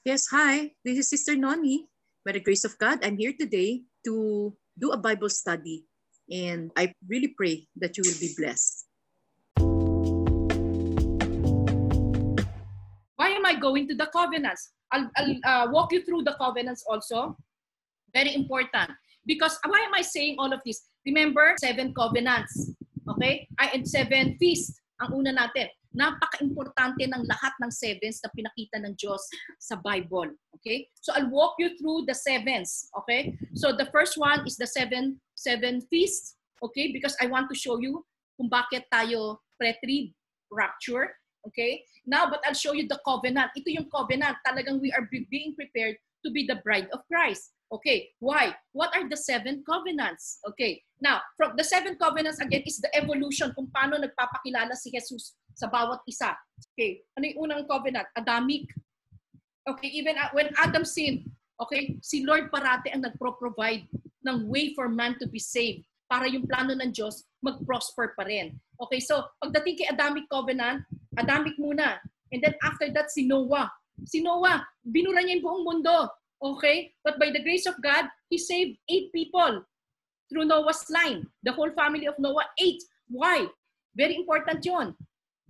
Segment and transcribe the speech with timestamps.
[0.00, 0.72] Yes, hi.
[0.80, 1.84] This is Sister Noni.
[2.24, 5.84] By the grace of God, I'm here today to do a Bible study.
[6.32, 8.88] And I really pray that you will be blessed.
[13.20, 14.72] Why am I going to the covenants?
[14.88, 17.36] I'll, I'll uh, walk you through the covenants also.
[18.16, 18.96] Very important.
[19.26, 20.80] Because why am I saying all of this?
[21.04, 22.72] Remember, seven covenants.
[23.04, 23.46] Okay?
[23.58, 24.80] I, and seven feasts.
[24.96, 25.68] Ang una natin.
[25.90, 29.20] Napaka-importante ng lahat ng sevens na pinakita ng Diyos
[29.58, 30.34] sa Bible.
[30.60, 30.86] Okay?
[31.02, 32.86] So I'll walk you through the sevens.
[33.04, 33.34] Okay?
[33.58, 36.38] So the first one is the seven seven feasts.
[36.62, 36.92] Okay?
[36.92, 38.04] Because I want to show you
[38.38, 40.14] kung bakit tayo pre-trib
[40.52, 41.10] rapture.
[41.48, 41.82] Okay?
[42.06, 43.52] Now, but I'll show you the covenant.
[43.56, 44.38] Ito yung covenant.
[44.44, 47.56] Talagang we are being prepared to be the bride of Christ.
[47.70, 48.50] Okay, why?
[48.74, 50.42] What are the seven covenants?
[50.42, 55.38] Okay, now, from the seven covenants again is the evolution kung paano nagpapakilala si Jesus
[55.54, 56.34] sa bawat isa.
[56.74, 58.10] Okay, ano yung unang covenant?
[58.18, 58.66] Adamic.
[59.70, 61.30] Okay, even when Adam sinned,
[61.62, 63.86] okay, si Lord parati ang nagpro-provide
[64.26, 68.58] ng way for man to be saved para yung plano ng Diyos mag-prosper pa rin.
[68.82, 70.82] Okay, so pagdating kay Adamic covenant,
[71.14, 72.02] Adamic muna.
[72.34, 73.70] And then after that, si Noah.
[74.10, 76.10] Si Noah, binura niya yung buong mundo
[76.42, 76.92] Okay?
[77.04, 79.64] But by the grace of God, He saved eight people
[80.30, 81.26] through Noah's line.
[81.42, 82.82] The whole family of Noah, eight.
[83.08, 83.46] Why?
[83.96, 84.94] Very important yon.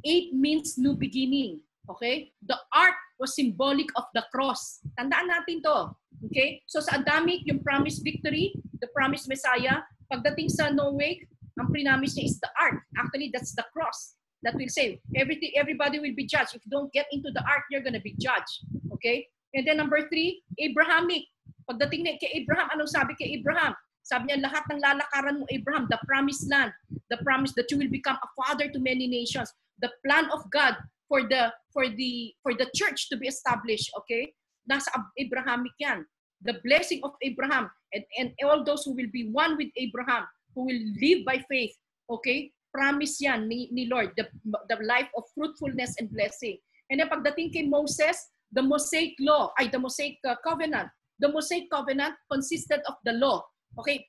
[0.04, 1.60] Eight means new beginning.
[1.88, 2.32] Okay?
[2.42, 4.80] The ark was symbolic of the cross.
[4.98, 5.92] Tandaan natin to.
[6.26, 6.62] Okay?
[6.66, 11.20] So sa Adamic, yung promised victory, the promised Messiah, pagdating sa Noah,
[11.60, 12.80] ang prinamis niya is the ark.
[12.96, 14.96] Actually, that's the cross that will save.
[15.12, 16.56] Everything, everybody will be judged.
[16.56, 18.64] If you don't get into the ark, you're gonna be judged.
[18.96, 19.28] Okay?
[19.54, 21.26] And then number three, Abrahamic.
[21.66, 23.74] Pagdating na kay Abraham, anong sabi kay Abraham?
[24.02, 26.74] Sabi niya, lahat ng lalakaran mo, Abraham, the promised land,
[27.14, 29.46] the promise that you will become a father to many nations,
[29.78, 30.74] the plan of God
[31.06, 34.34] for the for the for the church to be established, okay?
[34.66, 36.06] Nasa Abrahamic yan.
[36.42, 40.24] The blessing of Abraham and, and all those who will be one with Abraham,
[40.54, 41.74] who will live by faith,
[42.08, 42.50] okay?
[42.72, 44.30] Promise yan ni, ni Lord, the,
[44.70, 46.56] the life of fruitfulness and blessing.
[46.88, 48.16] And then pagdating kay Moses,
[48.52, 50.90] the Mosaic law, ay the Mosaic uh, covenant.
[51.20, 53.44] The Mosaic covenant consisted of the law.
[53.78, 54.02] Okay,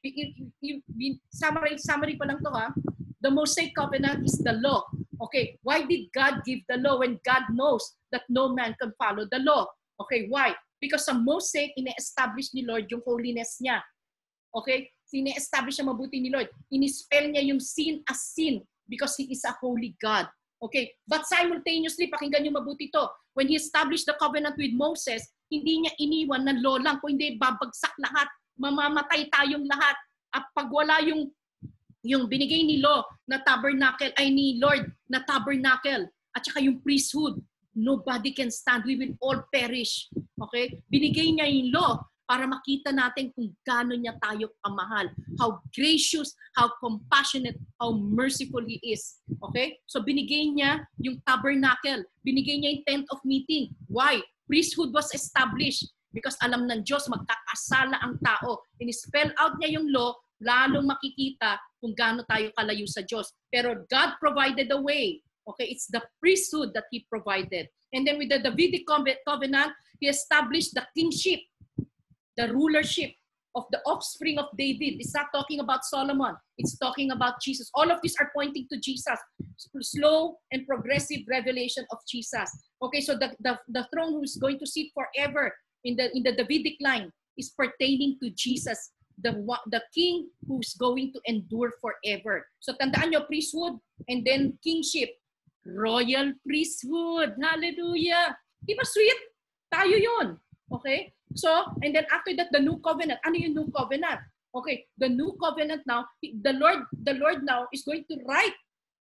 [1.30, 2.74] summary, summary pa lang to ha.
[3.22, 4.82] The Mosaic covenant is the law.
[5.22, 9.30] Okay, why did God give the law when God knows that no man can follow
[9.30, 9.70] the law?
[10.02, 10.58] Okay, why?
[10.82, 13.86] Because sa Mosaic, ine-establish ni Lord yung holiness niya.
[14.50, 14.90] Okay?
[15.14, 16.50] Ine-establish niya mabuti ni Lord.
[16.74, 20.26] Inispell niya yung sin as sin because He is a holy God.
[20.58, 20.90] Okay?
[21.06, 23.06] But simultaneously, pakinggan niyo mabuti to.
[23.34, 27.36] When he established the covenant with Moses, hindi niya iniwan na law lang, kung hindi
[27.40, 28.28] babagsak lahat,
[28.60, 29.96] mamamatay tayong lahat.
[30.32, 31.32] At pag wala yung
[32.02, 37.38] yung binigay ni law na tabernacle ay ni Lord na tabernacle at saka yung priesthood
[37.76, 38.84] nobody can stand.
[38.84, 40.10] We will all perish.
[40.42, 40.82] Okay?
[40.92, 45.12] Binigay niya yung law para makita natin kung gaano niya tayo kamahal.
[45.36, 49.20] How gracious, how compassionate, how merciful He is.
[49.52, 49.76] Okay?
[49.84, 52.08] So binigay niya yung tabernacle.
[52.24, 53.76] Binigay niya yung tent of meeting.
[53.92, 54.24] Why?
[54.48, 58.64] Priesthood was established because alam ng Diyos magkakasala ang tao.
[58.80, 63.28] In-spell out niya yung law, lalong makikita kung gaano tayo kalayo sa Diyos.
[63.52, 65.20] Pero God provided a way.
[65.52, 67.68] Okay, it's the priesthood that He provided.
[67.92, 71.44] And then with the Davidic covenant, He established the kingship
[72.38, 73.12] the rulership
[73.56, 74.96] of the offspring of David.
[75.00, 76.36] It's not talking about Solomon.
[76.58, 77.70] It's talking about Jesus.
[77.76, 79.20] All of these are pointing to Jesus.
[79.82, 82.50] Slow and progressive revelation of Jesus.
[82.82, 85.54] Okay, so the, the, the throne who is going to sit forever
[85.84, 89.34] in the in the Davidic line is pertaining to Jesus, the,
[89.72, 92.46] the king who's going to endure forever.
[92.60, 93.78] So tandaan nyo, priesthood
[94.08, 95.10] and then kingship.
[95.66, 97.38] Royal priesthood.
[97.38, 98.34] Hallelujah.
[98.66, 99.20] Di ba sweet?
[99.70, 100.28] Tayo yon.
[100.74, 101.14] Okay?
[101.36, 101.50] So,
[101.84, 103.20] and then after that, the new covenant.
[103.26, 104.20] Ano yung new covenant?
[104.52, 108.56] Okay, the new covenant now, the Lord, the Lord now is going to write,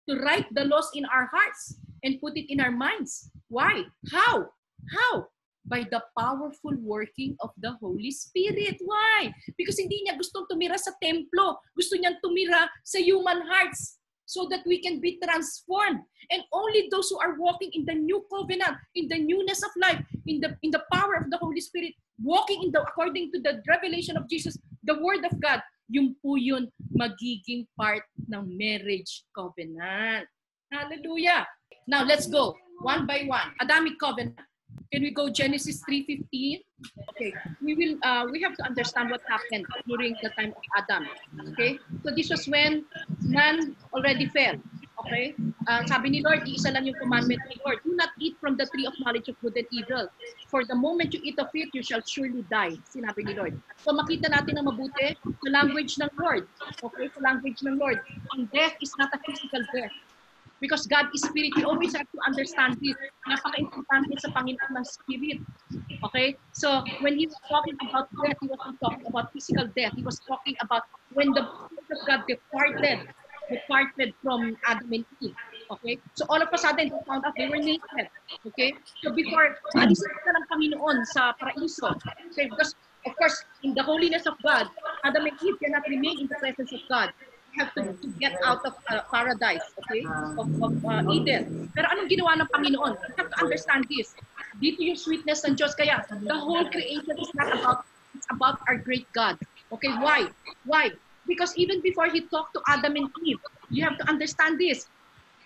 [0.09, 3.31] to write the laws in our hearts and put it in our minds.
[3.49, 3.83] Why?
[4.13, 4.47] How?
[4.95, 5.27] How?
[5.67, 8.79] By the powerful working of the Holy Spirit.
[8.85, 9.33] Why?
[9.59, 11.59] Because hindi niya gustong tumira sa templo.
[11.75, 16.01] Gusto niyang tumira sa human hearts so that we can be transformed.
[16.31, 20.01] And only those who are walking in the new covenant, in the newness of life,
[20.27, 21.93] in the in the power of the Holy Spirit,
[22.23, 26.37] walking in the according to the revelation of Jesus, the word of God, yung po
[26.37, 30.25] yun magiging part ng marriage covenant.
[30.73, 31.45] Hallelujah.
[31.87, 33.53] Now let's go one by one.
[33.61, 34.41] Adamic covenant.
[34.93, 36.63] Can we go Genesis 3:15?
[37.11, 37.33] Okay,
[37.63, 37.99] we will.
[38.03, 41.09] Uh, we have to understand what happened during the time of Adam.
[41.53, 42.85] Okay, so this was when
[43.23, 44.55] man already fell.
[45.03, 45.35] Okay?
[45.67, 47.83] Uh, sabi ni Lord, iisa lang yung commandment ni Lord.
[47.83, 50.07] Do not eat from the tree of knowledge of good and evil.
[50.49, 52.79] For the moment you eat of it, you shall surely die.
[52.89, 53.59] Sinabi ni Lord.
[53.83, 56.47] So makita natin ng mabuti sa language ng Lord.
[56.81, 57.07] Okay?
[57.11, 58.01] Sa language ng Lord.
[58.39, 59.93] Ang death is not a physical death.
[60.61, 61.53] Because God is spirit.
[61.57, 62.95] We always have to understand this.
[63.29, 65.39] Napaka-importante sa Panginoon ng spirit.
[66.05, 66.37] Okay?
[66.53, 69.93] So, when he was talking about death, he wasn't talking about physical death.
[69.97, 72.99] He was talking about when the spirit of God departed,
[73.51, 75.37] departed from Adam and Eve.
[75.71, 75.99] Okay?
[76.15, 78.07] So, all of a sudden, they found out they were naked.
[78.47, 78.73] Okay?
[79.03, 81.93] So, before, alis na ng Panginoon sa paraiso.
[82.33, 82.47] Okay?
[82.49, 84.71] Because, of course, in the holiness of God,
[85.05, 87.13] Adam and Eve cannot remain in the presence of God
[87.59, 90.05] have to, to get out of uh, paradise, okay?
[90.39, 91.71] Of, of uh, Eden.
[91.75, 92.93] Pero anong ginawa ng Panginoon?
[92.99, 94.15] You have to understand this.
[94.59, 95.75] Dito yung sweetness ng Diyos.
[95.75, 99.39] Kaya the whole creation is not about, it's about our great God.
[99.73, 100.31] Okay, why?
[100.65, 100.95] Why?
[101.27, 103.41] Because even before He talked to Adam and Eve,
[103.71, 104.87] you have to understand this.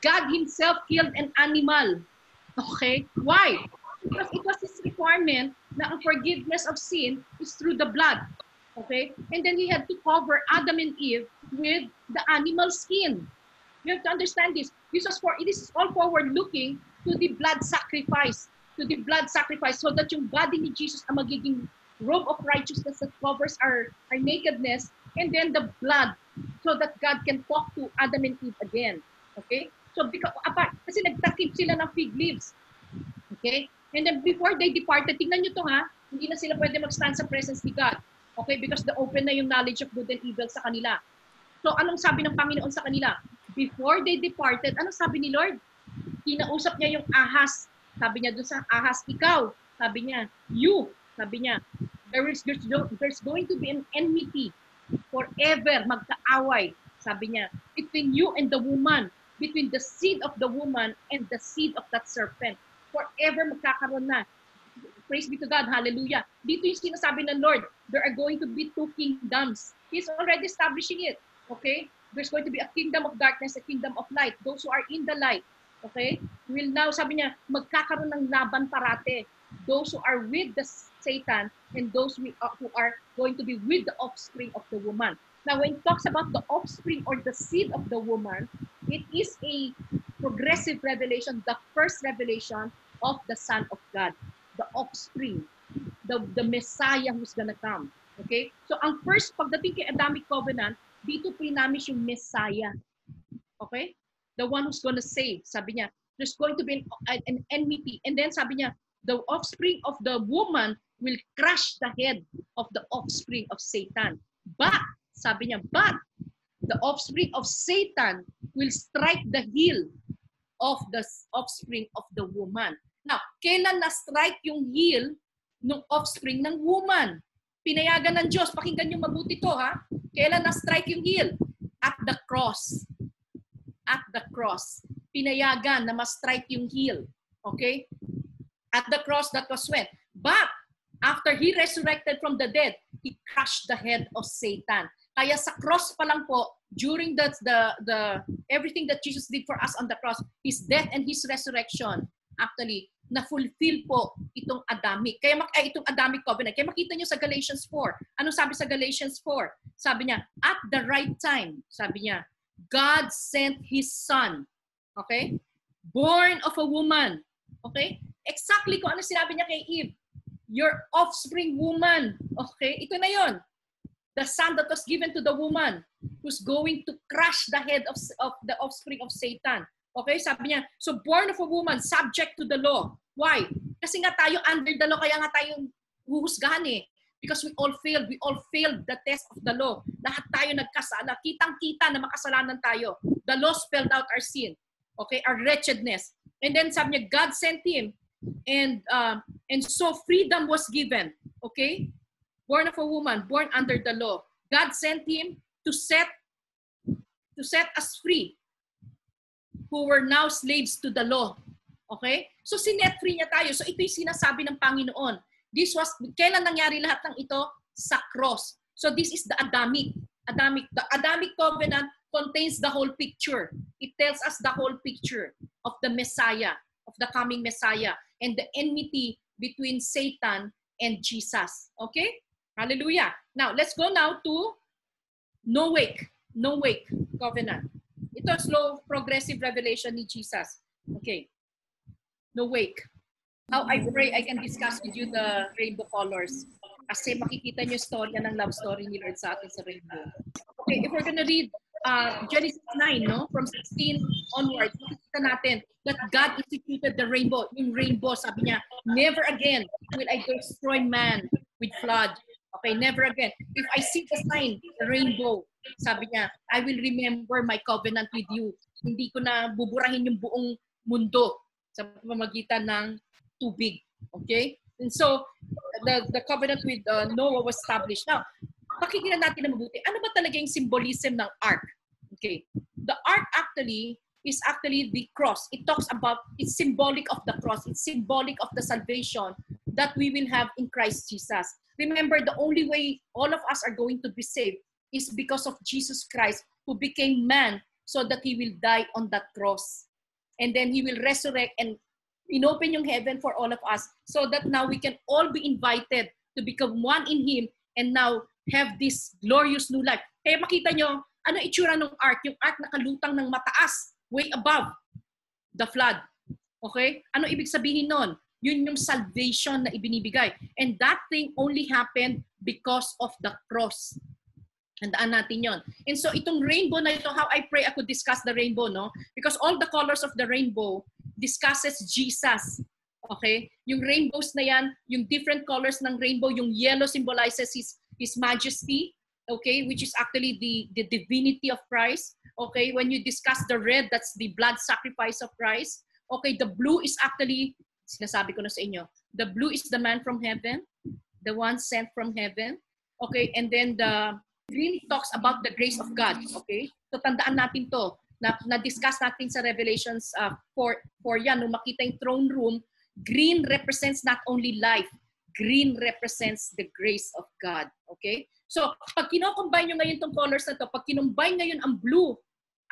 [0.03, 2.03] God Himself killed an animal.
[2.59, 3.07] Okay?
[3.23, 3.59] Why?
[4.03, 8.23] Because it was His requirement na ang forgiveness of sin is through the blood.
[8.85, 9.13] Okay?
[9.33, 13.27] And then He had to cover Adam and Eve with the animal skin.
[13.85, 14.71] You have to understand this.
[14.93, 18.49] This is for this is all forward looking to the blood sacrifice,
[18.79, 21.69] to the blood sacrifice, so that yung body ni Jesus ang magiging
[22.01, 26.15] robe of righteousness that covers our, our nakedness, and then the blood,
[26.63, 29.03] so that God can talk to Adam and Eve again.
[29.39, 29.71] Okay?
[29.95, 32.55] So, because, apart, kasi nagtakip sila ng fig leaves.
[33.39, 33.67] Okay?
[33.95, 35.81] And then before they departed, tingnan nyo to ha,
[36.13, 37.99] hindi na sila pwede mag-stand sa presence ni God.
[38.45, 38.57] Okay?
[38.57, 40.99] Because the open na yung knowledge of good and evil sa kanila.
[41.63, 43.19] So anong sabi ng Panginoon sa kanila?
[43.59, 45.59] Before they departed, anong sabi ni Lord?
[46.23, 47.67] Kinausap niya yung ahas.
[47.99, 49.51] Sabi niya doon sa ahas, ikaw.
[49.75, 50.87] Sabi niya, you.
[51.19, 51.59] Sabi niya,
[52.15, 52.63] there is there's,
[53.03, 54.55] there's going to be an enmity
[55.11, 56.73] forever, magkaaway.
[57.03, 59.11] Sabi niya, between you and the woman,
[59.43, 62.59] between the seed of the woman and the seed of that serpent.
[62.95, 64.23] Forever magkakaroon na.
[65.09, 65.67] Praise be to God.
[65.67, 66.29] Hallelujah.
[66.45, 69.73] Dito yung sinasabi ng Lord, there are going to be two kingdoms.
[69.89, 71.17] He's already establishing it.
[71.49, 71.89] Okay?
[72.13, 74.37] There's going to be a kingdom of darkness, a kingdom of light.
[74.45, 75.45] Those who are in the light,
[75.85, 79.29] okay, will now, sabi niya, magkakaroon ng laban parate.
[79.69, 80.65] Those who are with the
[81.01, 82.33] Satan and those who
[82.77, 85.17] are going to be with the offspring of the woman.
[85.45, 88.49] Now, when it talks about the offspring or the seed of the woman,
[88.89, 89.73] it is a
[90.21, 94.13] progressive revelation, the first revelation of the Son of God,
[94.59, 95.47] the offspring,
[96.07, 97.93] the, the Messiah who's gonna come.
[98.27, 98.51] Okay?
[98.67, 100.75] So, ang first, pagdating kay Adamic Covenant,
[101.07, 102.75] dito prinamis yung Messiah.
[103.63, 103.95] Okay?
[104.37, 105.47] The one who's gonna save.
[105.47, 105.89] Sabi niya,
[106.19, 108.03] there's going to be an, an enmity.
[108.05, 108.75] And then sabi niya,
[109.07, 112.27] the offspring of the woman will crush the head
[112.59, 114.19] of the offspring of Satan.
[114.59, 114.83] But,
[115.15, 115.95] sabi niya, but
[116.67, 119.87] the offspring of Satan will strike the heel
[120.61, 122.75] of the offspring of the woman.
[123.07, 125.15] Now, kailan na-strike yung heel
[125.63, 127.23] ng offspring ng woman?
[127.63, 128.55] Pinayagan ng Diyos.
[128.55, 129.77] Pakinggan niyo mabuti to ha.
[130.15, 131.37] Kailan na-strike yung heel?
[131.85, 132.87] At the cross.
[133.87, 134.83] At the cross.
[135.15, 137.07] Pinayagan na ma-strike yung heel.
[137.45, 137.87] Okay?
[138.73, 139.87] At the cross, that was when.
[140.13, 140.49] But,
[141.03, 144.91] after He resurrected from the dead, He crushed the head of Satan.
[145.17, 146.47] Kaya sa cross pa lang po,
[146.77, 147.59] during the, the,
[147.89, 148.01] the
[148.53, 152.07] everything that Jesus did for us on the cross, His death and His resurrection,
[152.39, 155.19] actually, na-fulfill po itong Adamic.
[155.19, 156.55] Kaya mak ay, itong Adamic covenant.
[156.55, 158.21] Kaya makita nyo sa Galatians 4.
[158.21, 159.49] Ano sabi sa Galatians 4?
[159.77, 162.23] Sabi niya, at the right time, sabi niya,
[162.69, 164.45] God sent His Son.
[164.99, 165.41] Okay?
[165.95, 167.25] Born of a woman.
[167.65, 167.99] Okay?
[168.29, 169.93] Exactly kung ano sinabi niya kay Eve.
[170.49, 172.21] Your offspring woman.
[172.37, 172.85] Okay?
[172.85, 173.35] Ito na yon.
[174.19, 175.87] The son that was given to the woman
[176.27, 179.63] who's going to crush the head of, of the offspring of Satan.
[179.97, 182.95] Okay, sabi niya, so born of a woman, subject to the law.
[183.19, 183.47] Why?
[183.83, 185.67] Kasi nga tayo under the law, kaya nga tayo
[186.07, 186.83] huhusgahan eh.
[187.19, 188.07] Because we all failed.
[188.07, 189.83] We all failed the test of the law.
[190.07, 191.19] Lahat tayo nagkasala.
[191.19, 192.95] Kitang-kita na makasalanan tayo.
[193.27, 194.55] The law spelled out our sin.
[195.03, 195.19] Okay?
[195.27, 196.15] Our wretchedness.
[196.43, 197.91] And then sabi niya, God sent him.
[198.47, 199.19] And, uh,
[199.51, 201.11] and so freedom was given.
[201.43, 201.91] Okay?
[202.47, 204.23] Born of a woman, born under the law.
[204.47, 206.07] God sent him to set
[207.39, 208.39] to set us free
[209.71, 211.37] who were now slaves to the law.
[211.93, 212.29] Okay?
[212.45, 213.53] So sinet free niya tayo.
[213.53, 215.21] So ito yung sinasabi ng Panginoon.
[215.53, 217.41] This was, kailan nangyari lahat ng ito?
[217.77, 218.59] Sa cross.
[218.75, 219.95] So this is the Adamic.
[220.29, 220.69] Adamic.
[220.73, 223.53] The Adamic covenant contains the whole picture.
[223.81, 225.35] It tells us the whole picture
[225.65, 226.57] of the Messiah,
[226.89, 231.71] of the coming Messiah, and the enmity between Satan and Jesus.
[231.81, 232.21] Okay?
[232.57, 233.15] Hallelujah.
[233.37, 234.35] Now, let's go now to
[235.47, 236.11] no wake.
[236.35, 236.87] No wake
[237.21, 237.71] covenant.
[238.19, 240.59] Ito slow progressive revelation ni Jesus.
[240.99, 241.31] Okay.
[242.35, 242.83] No wake.
[243.49, 246.45] How I pray I can discuss with you the rainbow colors.
[246.91, 250.05] Kasi makikita niyo storya ng love story ni Lord sa atin sa rainbow.
[250.65, 251.49] Okay, if we're gonna read
[251.85, 253.29] uh, Genesis 9, no?
[253.33, 254.03] From 16
[254.37, 257.49] onwards, makikita natin that God instituted the rainbow.
[257.57, 259.65] Yung rainbow, sabi niya, never again
[259.97, 261.29] will I destroy man
[261.61, 262.13] with flood.
[262.57, 263.31] Okay, never again.
[263.55, 265.45] If I see the sign, the rainbow,
[265.79, 268.57] sabi niya, I will remember my covenant with you.
[268.81, 270.57] Hindi ko na buburahin yung buong
[270.89, 271.45] mundo
[271.77, 272.87] sa pamamagitan ng
[273.37, 273.85] tubig.
[274.25, 274.57] Okay?
[274.81, 275.27] And so,
[275.85, 278.09] the, the covenant with uh, Noah was established.
[278.09, 278.25] Now,
[278.81, 279.83] pakinggan natin na mabuti.
[279.85, 281.63] Ano ba talaga yung symbolism ng ark?
[282.15, 282.47] Okay.
[282.79, 285.47] The ark actually is actually the cross.
[285.53, 287.67] It talks about, it's symbolic of the cross.
[287.67, 289.35] It's symbolic of the salvation
[289.75, 291.47] that we will have in Christ Jesus.
[291.79, 294.59] Remember, the only way all of us are going to be saved
[294.93, 299.31] is because of Jesus Christ who became man so that he will die on that
[299.37, 299.87] cross.
[300.41, 301.77] And then he will resurrect and
[302.29, 306.11] inopen yung heaven for all of us so that now we can all be invited
[306.37, 310.01] to become one in him and now have this glorious new life.
[310.27, 312.21] Kaya makita nyo, ano itsura ng ark?
[312.25, 314.69] Yung ark nakalutang ng mataas, way above
[315.57, 315.97] the flood.
[316.65, 317.03] Okay?
[317.17, 318.17] Ano ibig sabihin nun?
[318.41, 320.31] Yun yung salvation na ibinibigay.
[320.59, 323.99] And that thing only happened because of the cross.
[324.79, 325.59] Handaan natin yon.
[325.91, 328.95] And so itong rainbow na ito, how I pray I could discuss the rainbow, no?
[329.19, 330.87] Because all the colors of the rainbow
[331.19, 332.63] discusses Jesus.
[333.11, 333.51] Okay?
[333.67, 338.95] Yung rainbows na yan, yung different colors ng rainbow, yung yellow symbolizes his, his majesty,
[339.31, 342.17] okay, which is actually the, the divinity of Christ.
[342.39, 345.85] Okay, when you discuss the red, that's the blood sacrifice of Christ.
[346.11, 347.57] Okay, the blue is actually,
[347.89, 348.85] sinasabi ko na sa inyo,
[349.17, 350.61] the blue is the man from heaven,
[351.25, 352.61] the one sent from heaven.
[353.01, 354.13] Okay, and then the
[354.53, 356.21] green talks about the grace of God.
[356.45, 361.55] Okay, so tandaan natin to na, na-discuss natin sa Revelations uh, 4, 4 yan, nung
[361.55, 362.55] makita yung throne room,
[363.07, 364.91] green represents not only life,
[365.39, 367.71] green represents the grace of God.
[367.87, 368.27] Okay?
[368.51, 372.19] So, pag kino-combine nyo ngayon tong colors na to, pag kinumbine ngayon ang blue,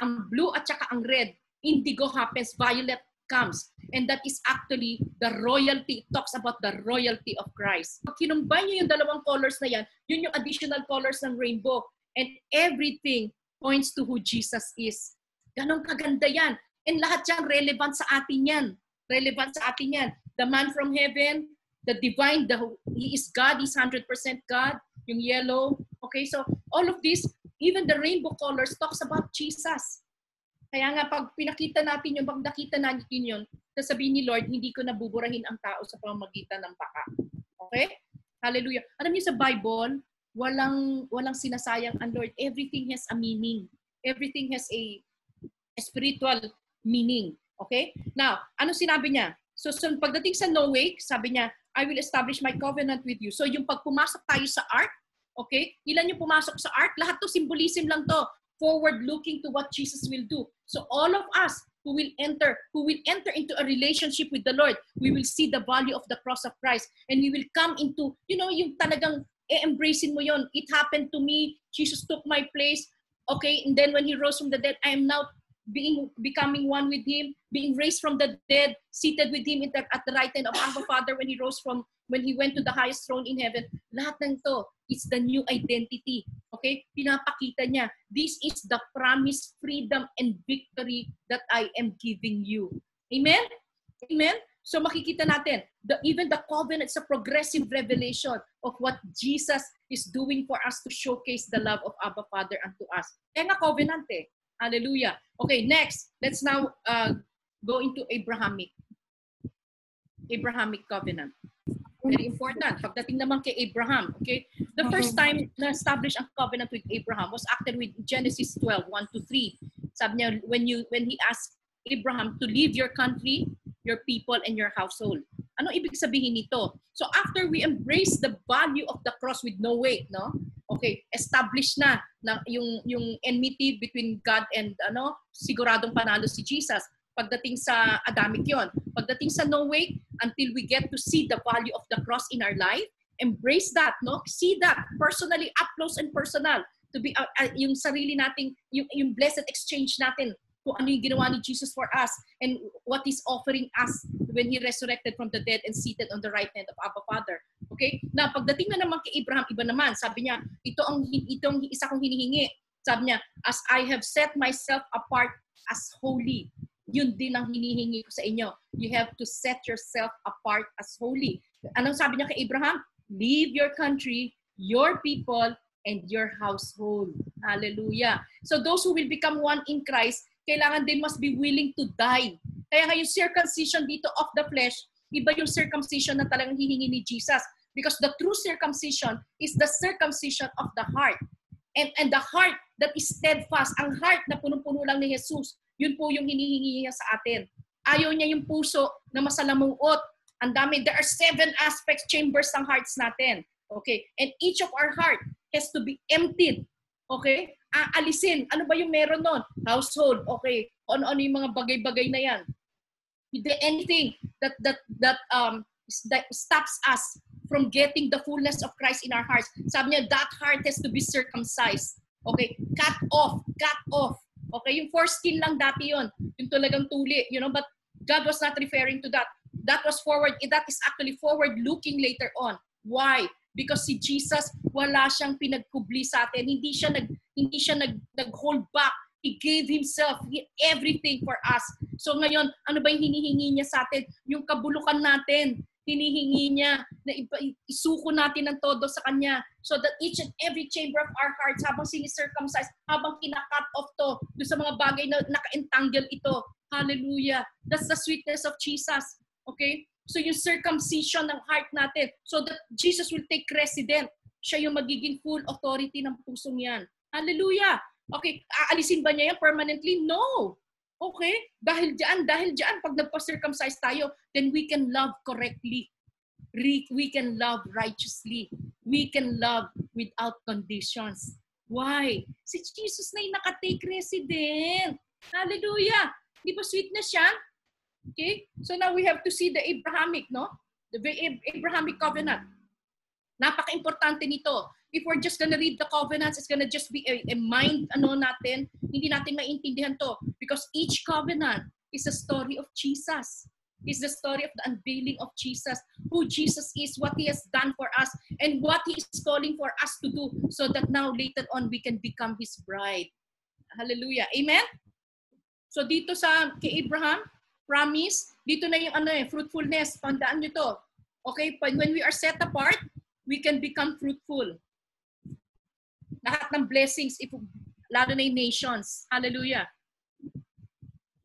[0.03, 1.31] ang blue at saka ang red,
[1.63, 3.71] indigo happens, violet comes.
[3.93, 6.07] And that is actually the royalty.
[6.07, 8.03] It talks about the royalty of Christ.
[8.07, 11.83] Pag kinumbine nyo yung dalawang colors na yan, yun yung additional colors ng rainbow.
[12.17, 13.31] And everything
[13.63, 15.15] points to who Jesus is.
[15.57, 16.59] Ganon kaganda yan.
[16.87, 18.67] And lahat yan relevant sa atin yan.
[19.11, 20.11] Relevant sa atin yan.
[20.39, 21.51] The man from heaven,
[21.87, 22.59] the divine, the,
[22.95, 24.05] he is God, he's 100%
[24.51, 25.79] God, yung yellow.
[26.05, 27.25] Okay, so all of this,
[27.61, 30.03] even the rainbow colors talks about Jesus.
[30.77, 33.43] Kaya nga, pag pinakita natin yung, pag nakita natin yun,
[33.73, 37.03] sasabihin ni Lord, hindi ko nabuburahin ang tao sa pamamagitan ng baka.
[37.65, 37.97] Okay?
[38.45, 38.85] Hallelujah.
[39.01, 40.05] Alam niyo sa Bible,
[40.37, 42.29] walang walang sinasayang ang Lord.
[42.37, 43.73] Everything has a meaning.
[44.05, 45.01] Everything has a
[45.81, 46.45] spiritual
[46.85, 47.41] meaning.
[47.57, 47.97] Okay?
[48.13, 49.33] Now, ano sinabi niya?
[49.57, 53.33] So, so pagdating sa no wake, sabi niya, I will establish my covenant with you.
[53.33, 54.93] So, yung pag pumasok tayo sa ark,
[55.41, 55.73] okay?
[55.89, 56.93] Ilan yung pumasok sa ark?
[57.01, 58.21] Lahat to symbolism lang to.
[58.59, 60.47] Forward looking to what Jesus will do.
[60.67, 64.53] So, all of us who will enter, who will enter into a relationship with the
[64.53, 66.89] Lord, we will see the value of the cross of Christ.
[67.09, 70.49] And we will come into, you know, yung talagang e-embracing mo yon.
[70.55, 71.59] It happened to me.
[71.73, 72.87] Jesus took my place.
[73.29, 75.27] Okay, and then when He rose from the dead, I am now
[75.73, 80.03] being becoming one with him, being raised from the dead, seated with him the, at
[80.07, 82.73] the right hand of Abba Father when he rose from when he went to the
[82.73, 83.67] highest throne in heaven.
[83.95, 86.27] Lahat ng to, it's the new identity.
[86.55, 86.85] Okay?
[86.97, 92.71] Pinapakita niya, this is the promised freedom and victory that I am giving you.
[93.13, 93.43] Amen?
[94.11, 94.37] Amen?
[94.67, 98.35] So makikita natin, the, even the covenant, it's a progressive revelation
[98.67, 102.83] of what Jesus is doing for us to showcase the love of Abba Father unto
[102.91, 103.07] us.
[103.31, 104.27] Kaya nga covenant eh.
[104.59, 105.15] Hallelujah.
[105.39, 107.15] Okay, next, let's now uh,
[107.63, 108.75] go into Abrahamic.
[110.35, 111.31] Abrahamic covenant.
[112.11, 112.79] Very important.
[112.83, 114.47] Pagdating naman kay Abraham, okay?
[114.79, 119.15] The first time na establish ang covenant with Abraham was actually with Genesis 12, 1
[119.15, 119.59] to 3.
[119.97, 121.57] Sabi niya, when, you, when he asked
[121.91, 123.47] Abraham to leave your country,
[123.87, 125.23] your people, and your household.
[125.57, 126.75] Ano ibig sabihin nito?
[126.93, 130.35] So after we embrace the value of the cross with no weight, no?
[130.67, 136.83] Okay, established na, na yung yung enmity between God and ano, siguradong panalo si Jesus.
[137.17, 138.69] Pagdating sa Adamic yon.
[138.93, 142.45] Pagdating sa no weight, until we get to see the value of the cross in
[142.45, 142.85] our life,
[143.19, 144.21] embrace that, no?
[144.29, 146.61] See that personally, up close and personal
[146.93, 150.33] to be uh, uh, yung sarili nating yung, yung blessed exchange natin
[150.67, 152.11] kung ano yung ginawa ni Jesus for us
[152.43, 154.03] and what He's offering us
[154.35, 157.39] when He resurrected from the dead and seated on the right hand of Abba Father.
[157.71, 158.03] Okay?
[158.11, 159.95] Na pagdating na naman kay Abraham, iba naman.
[159.95, 162.51] Sabi niya, ito ang, ito ang isa kong hinihingi.
[162.83, 165.31] Sabi niya, as I have set myself apart
[165.71, 166.51] as holy,
[166.87, 168.49] yun din ang hinihingi ko sa inyo.
[168.79, 171.43] You have to set yourself apart as holy.
[171.75, 172.79] Anong sabi niya kay Abraham?
[173.11, 175.51] Leave your country, your people,
[175.87, 177.15] and your household.
[177.43, 178.23] Hallelujah.
[178.47, 182.39] So those who will become one in Christ, kailangan din must be willing to die.
[182.71, 184.75] Kaya nga yung circumcision dito of the flesh,
[185.15, 187.43] iba yung circumcision na talagang hihingi ni Jesus.
[187.75, 191.19] Because the true circumcision is the circumcision of the heart.
[191.77, 195.97] And, and the heart that is steadfast, ang heart na punong-puno lang ni Jesus, yun
[195.97, 197.49] po yung hinihingi niya sa atin.
[197.87, 200.01] Ayaw niya yung puso na masalamuot.
[200.43, 203.47] Ang dami, there are seven aspects, chambers ng hearts natin.
[203.71, 204.05] Okay?
[204.19, 205.23] And each of our heart
[205.55, 206.67] has to be emptied.
[207.09, 207.55] Okay?
[207.77, 208.49] Aalisin.
[208.53, 209.43] Ano ba yung meron nun?
[209.69, 210.25] Household.
[210.41, 210.71] Okay.
[210.89, 212.41] Ano-ano yung mga bagay-bagay na yan.
[213.61, 215.67] Anything that that that um
[216.09, 217.21] that stops us
[217.53, 219.51] from getting the fullness of Christ in our hearts.
[219.69, 222.01] Sabi niya, that heart has to be circumcised.
[222.27, 222.57] Okay?
[222.75, 223.45] Cut off.
[223.61, 224.17] Cut off.
[224.63, 224.79] Okay?
[224.81, 227.27] Yung foreskin lang dati yon Yung talagang tuli.
[227.33, 227.65] You know, but
[228.05, 229.27] God was not referring to that.
[229.65, 230.37] That was forward.
[230.51, 232.61] That is actually forward-looking later on.
[232.87, 233.27] Why?
[233.57, 236.45] because si Jesus wala siyang pinagkubli sa atin.
[236.47, 238.93] Hindi siya nag hindi siya nag nag-hold back.
[239.25, 240.23] He gave himself
[240.63, 241.65] everything for us.
[241.99, 244.07] So ngayon, ano ba yung hinihingi niya sa atin?
[244.29, 247.13] Yung kabulukan natin, hinihingi niya na
[247.71, 251.63] isuko natin ng todo sa Kanya so that each and every chamber of our hearts
[251.63, 256.43] habang sinicircumcise, habang kinakat off to do sa mga bagay na naka-entangle ito.
[256.75, 257.47] Hallelujah.
[257.71, 259.23] That's the sweetness of Jesus.
[259.47, 259.87] Okay?
[260.11, 264.11] So yung circumcision ng heart natin so that Jesus will take resident.
[264.43, 266.87] Siya yung magiging full authority ng pusong yan.
[267.11, 267.83] Hallelujah!
[268.07, 270.07] Okay, aalisin ba niya yan permanently?
[270.07, 270.55] No!
[270.97, 271.37] Okay?
[271.61, 275.93] Dahil diyan, dahil diyan, pag nagpa-circumcise tayo, then we can love correctly.
[276.57, 278.49] We can love righteously.
[278.81, 281.37] We can love without conditions.
[281.69, 282.25] Why?
[282.47, 284.97] Si Jesus na yung nakatake resident.
[285.29, 286.17] Hallelujah!
[286.41, 287.29] Di ba sweetness siya?
[288.15, 288.47] Okay?
[288.63, 290.49] So now we have to see the Abrahamic, no?
[290.95, 291.03] The
[291.53, 292.47] Abrahamic covenant.
[293.37, 294.71] Napaka-importante nito.
[294.97, 298.17] If we're just gonna read the covenants, it's gonna just be a, a mind, ano
[298.17, 300.17] natin, hindi natin maintindihan to.
[300.41, 303.45] Because each covenant is a story of Jesus.
[303.85, 305.79] Is the story of the unveiling of Jesus,
[306.11, 308.09] who Jesus is, what He has done for us,
[308.41, 311.79] and what He is calling for us to do, so that now later on we
[311.85, 313.13] can become His bride.
[313.77, 314.27] Hallelujah.
[314.33, 314.65] Amen?
[315.69, 317.21] So dito sa kay Abraham,
[317.69, 320.01] promise, dito na yung ano eh, fruitfulness.
[320.01, 320.69] Tandaan nyo to.
[321.29, 321.61] Okay?
[321.61, 322.81] When we are set apart,
[323.29, 324.57] we can become fruitful.
[326.25, 327.33] Lahat ng blessings, if,
[327.93, 329.05] lalo na yung nations.
[329.11, 329.67] Hallelujah.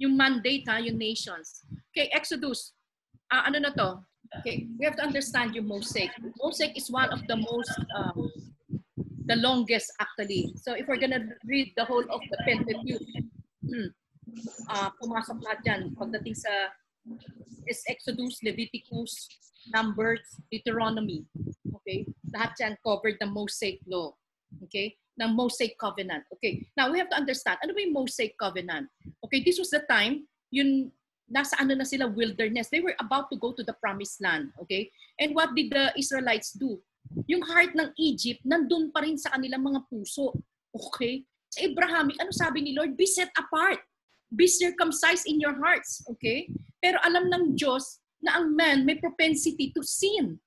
[0.02, 1.64] Yung mandate ha, yung nations.
[1.94, 2.74] Okay, Exodus.
[3.30, 4.02] Uh, ano na to?
[4.40, 6.12] Okay, we have to understand yung Mosaic.
[6.40, 8.32] Mosaic is one of the most, um,
[9.28, 10.56] the longest actually.
[10.56, 13.04] So if we're gonna read the whole of the Pentateuch,
[14.72, 15.82] uh, pumasok lahat dyan.
[15.96, 16.52] Pagdating sa
[17.68, 19.28] is Exodus, Leviticus,
[19.74, 21.26] Numbers, Deuteronomy.
[21.82, 22.08] Okay?
[22.32, 24.16] Lahat yan covered the Mosaic Law.
[24.64, 24.96] Okay?
[25.20, 26.24] Ng Mosaic Covenant.
[26.34, 26.66] Okay?
[26.76, 28.90] Now, we have to understand, ano ba yung Mosaic Covenant?
[29.24, 30.92] Okay, this was the time, yun,
[31.32, 32.68] nasa ano na sila, wilderness.
[32.68, 34.52] They were about to go to the promised land.
[34.66, 34.92] Okay?
[35.20, 36.80] And what did the Israelites do?
[37.28, 40.36] Yung heart ng Egypt, nandun pa rin sa kanilang mga puso.
[40.72, 41.24] Okay?
[41.52, 42.96] Sa Abrahamic, ano sabi ni Lord?
[42.96, 43.80] Be set apart
[44.32, 46.02] be circumcised in your hearts.
[46.08, 46.48] Okay?
[46.80, 50.40] Pero alam ng Diyos na ang man may propensity to sin.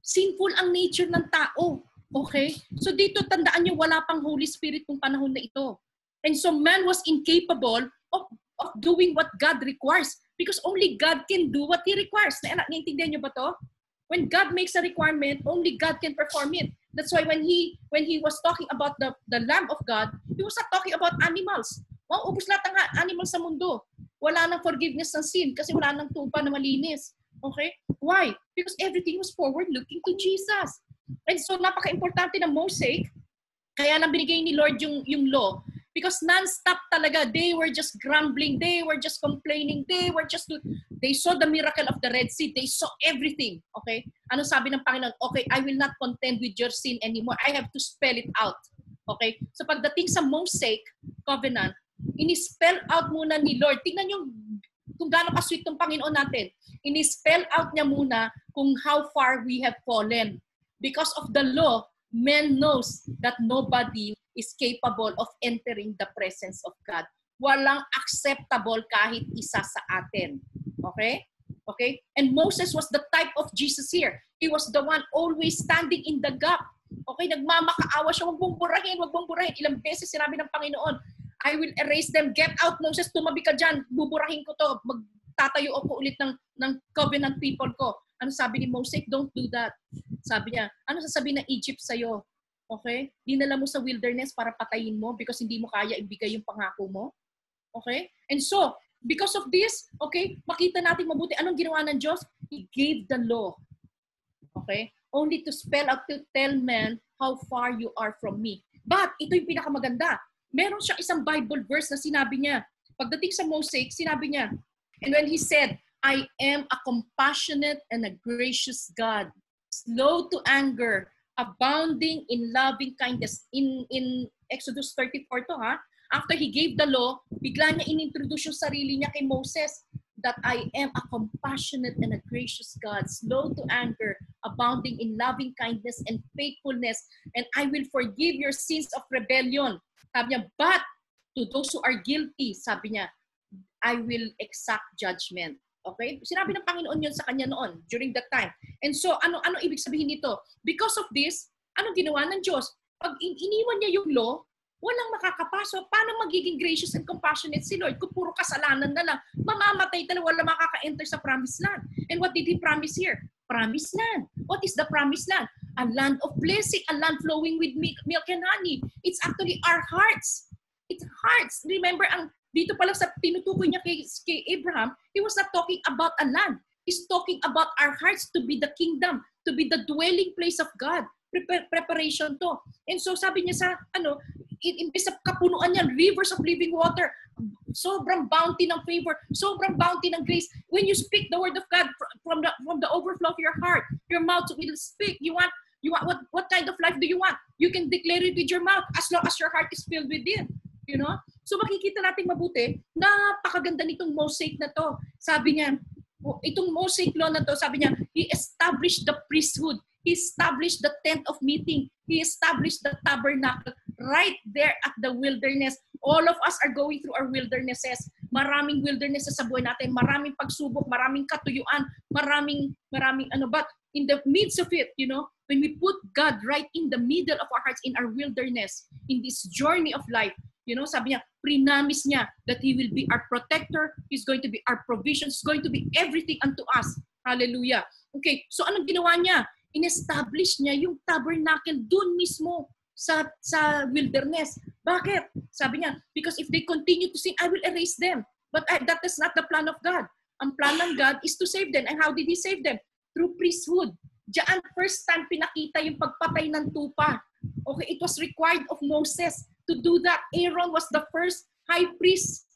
[0.00, 1.82] Sinful ang nature ng tao.
[2.16, 2.56] Okay?
[2.80, 5.76] So dito tandaan niyo wala pang Holy Spirit nung panahon na ito.
[6.24, 7.84] And so man was incapable
[8.16, 8.22] of,
[8.56, 12.40] of doing what God requires because only God can do what He requires.
[12.40, 13.52] Na, naintindihan niyo ba to?
[14.08, 16.70] When God makes a requirement, only God can perform it.
[16.94, 20.42] That's why when he when he was talking about the, the Lamb of God, he
[20.42, 21.82] was not talking about animals.
[22.06, 23.82] Ubus lahat ng animal sa mundo.
[24.22, 27.18] Wala nang forgiveness ng sin kasi wala nang tupa na malinis.
[27.42, 27.74] Okay?
[27.98, 28.32] Why?
[28.54, 30.80] Because everything was forward looking to Jesus.
[31.26, 33.10] And so napaka-importante ng Mosaic.
[33.76, 35.60] Kaya lang binigay ni Lord yung, yung law.
[35.96, 37.24] Because non-stop talaga.
[37.24, 38.60] They were just grumbling.
[38.60, 39.88] They were just complaining.
[39.88, 40.44] They were just...
[41.00, 42.52] They saw the miracle of the Red Sea.
[42.52, 43.64] They saw everything.
[43.80, 44.04] Okay?
[44.28, 45.16] Ano sabi ng Panginoon?
[45.16, 47.36] Okay, I will not contend with your sin anymore.
[47.48, 48.60] I have to spell it out.
[49.08, 49.40] Okay?
[49.56, 50.84] So pagdating sa Mosaic
[51.24, 51.72] covenant,
[52.20, 53.80] ini-spell out muna ni Lord.
[53.80, 54.24] Tingnan yung
[55.00, 56.52] kung gaano ka-sweet ng Panginoon natin.
[56.84, 60.40] Ini-spell out niya muna kung how far we have fallen.
[60.80, 66.72] Because of the law, man knows that nobody is capable of entering the presence of
[66.84, 67.04] God.
[67.40, 70.40] Walang acceptable kahit isa sa atin.
[70.80, 71.24] Okay?
[71.68, 72.00] Okay?
[72.16, 74.20] And Moses was the type of Jesus here.
[74.38, 76.60] He was the one always standing in the gap.
[76.86, 79.54] Okay, nagmamakaawa siya, wag mong burahin, wag mong burahin.
[79.58, 80.94] Ilang beses sinabi ng Panginoon,
[81.42, 82.30] I will erase them.
[82.34, 83.86] Get out, Moses, tumabi ka dyan.
[83.90, 84.82] Buburahin ko to.
[84.86, 87.94] Magtatayo ako ulit ng, ng covenant people ko.
[88.22, 89.04] Ano sabi ni Moses?
[89.08, 89.76] Don't do that.
[90.24, 92.24] Sabi niya, ano sasabihin ng Egypt sa'yo?
[92.66, 93.12] Okay?
[93.22, 97.04] Dinala mo sa wilderness para patayin mo because hindi mo kaya ibigay yung pangako mo.
[97.76, 98.08] Okay?
[98.32, 98.74] And so,
[99.04, 102.24] because of this, okay, makita natin mabuti anong ginawa ng Diyos?
[102.48, 103.54] He gave the law.
[104.64, 104.90] Okay?
[105.12, 108.64] Only to spell out to tell men how far you are from me.
[108.82, 110.18] But, ito yung pinakamaganda.
[110.50, 112.64] Meron siya isang Bible verse na sinabi niya.
[112.96, 114.56] Pagdating sa Mosaic, sinabi niya,
[115.04, 119.30] and when he said, I am a compassionate and a gracious God,
[119.70, 123.46] slow to anger, abounding in loving kindness.
[123.52, 125.78] In in Exodus 34 to ha,
[126.12, 129.84] after he gave the law, bigla niya inintroduce yung sarili niya kay Moses
[130.22, 135.54] that I am a compassionate and a gracious God, slow to anger, abounding in loving
[135.60, 137.04] kindness and faithfulness,
[137.36, 139.78] and I will forgive your sins of rebellion.
[140.14, 140.80] Sabi niya, but
[141.36, 143.12] to those who are guilty, sabi niya,
[143.84, 145.60] I will exact judgment.
[145.86, 146.18] Okay?
[146.26, 148.50] Sinabi ng Panginoon yun sa kanya noon, during that time.
[148.82, 150.42] And so, ano ano ibig sabihin nito?
[150.66, 152.74] Because of this, ano ginawa ng Diyos?
[152.98, 154.42] Pag iniwan niya yung law,
[154.82, 155.88] walang makakapasok.
[155.88, 159.18] Paano magiging gracious and compassionate si Lord kung puro kasalanan na lang?
[159.40, 161.86] Mamamatay talaga, wala makaka-enter sa promised land.
[162.12, 163.24] And what did He promise here?
[163.46, 164.26] Promised land.
[164.50, 165.46] What is the promised land?
[165.78, 168.82] A land of blessing, a land flowing with milk and honey.
[169.04, 170.48] It's actually our hearts.
[170.88, 171.62] It's hearts.
[171.66, 176.16] Remember, ang dito pala sa tinutukoy niya kay, kay Abraham, he was not talking about
[176.16, 176.56] a land.
[176.88, 180.72] He's talking about our hearts to be the kingdom, to be the dwelling place of
[180.80, 181.04] God.
[181.28, 182.56] Pre- preparation to.
[182.88, 184.16] And so sabi niya sa, ano,
[184.64, 187.12] imbis sa kapunuan niya, rivers of living water,
[187.76, 190.48] sobrang bounty ng favor, sobrang bounty ng grace.
[190.72, 191.92] When you speak the word of God
[192.24, 195.20] from the from the overflow of your heart, your mouth will speak.
[195.20, 195.52] You want
[195.84, 197.36] you want what what kind of life do you want?
[197.60, 200.24] You can declare it with your mouth as long as your heart is filled with
[200.24, 200.48] it.
[200.86, 201.18] You know?
[201.46, 204.98] So makikita natin mabuti, napakaganda nitong mosaic na to.
[205.18, 205.78] Sabi niya,
[206.42, 209.78] itong mosaic law na to, sabi niya, he established the priesthood.
[210.06, 211.90] He established the tent of meeting.
[212.06, 215.74] He established the tabernacle right there at the wilderness.
[215.98, 217.98] All of us are going through our wildernesses.
[218.30, 219.90] Maraming wildernesses sa buhay natin.
[219.90, 223.50] Maraming pagsubok, maraming katuyuan, maraming, maraming ano.
[223.50, 223.66] But
[223.98, 227.38] in the midst of it, you know, when we put God right in the middle
[227.42, 230.34] of our hearts, in our wilderness, in this journey of life,
[230.66, 234.50] you know, sabi niya, prinamis niya that He will be our protector, He's going to
[234.50, 236.90] be our provision, He's going to be everything unto us.
[237.24, 237.86] Hallelujah.
[238.14, 239.46] Okay, so anong ginawa niya?
[239.76, 244.56] in-establish niya yung tabernacle doon mismo sa sa wilderness.
[244.80, 245.28] Bakit?
[245.52, 248.24] Sabi niya, because if they continue to sin, I will erase them.
[248.48, 250.08] But I, that is not the plan of God.
[250.40, 251.84] Ang plan ng God is to save them.
[251.84, 252.80] And how did He save them?
[253.12, 253.92] Through priesthood.
[254.32, 257.20] Diyan first time pinakita yung pagpatay ng tupa.
[257.68, 260.22] Okay, it was required of Moses to do that.
[260.34, 262.46] Aaron was the first high priest.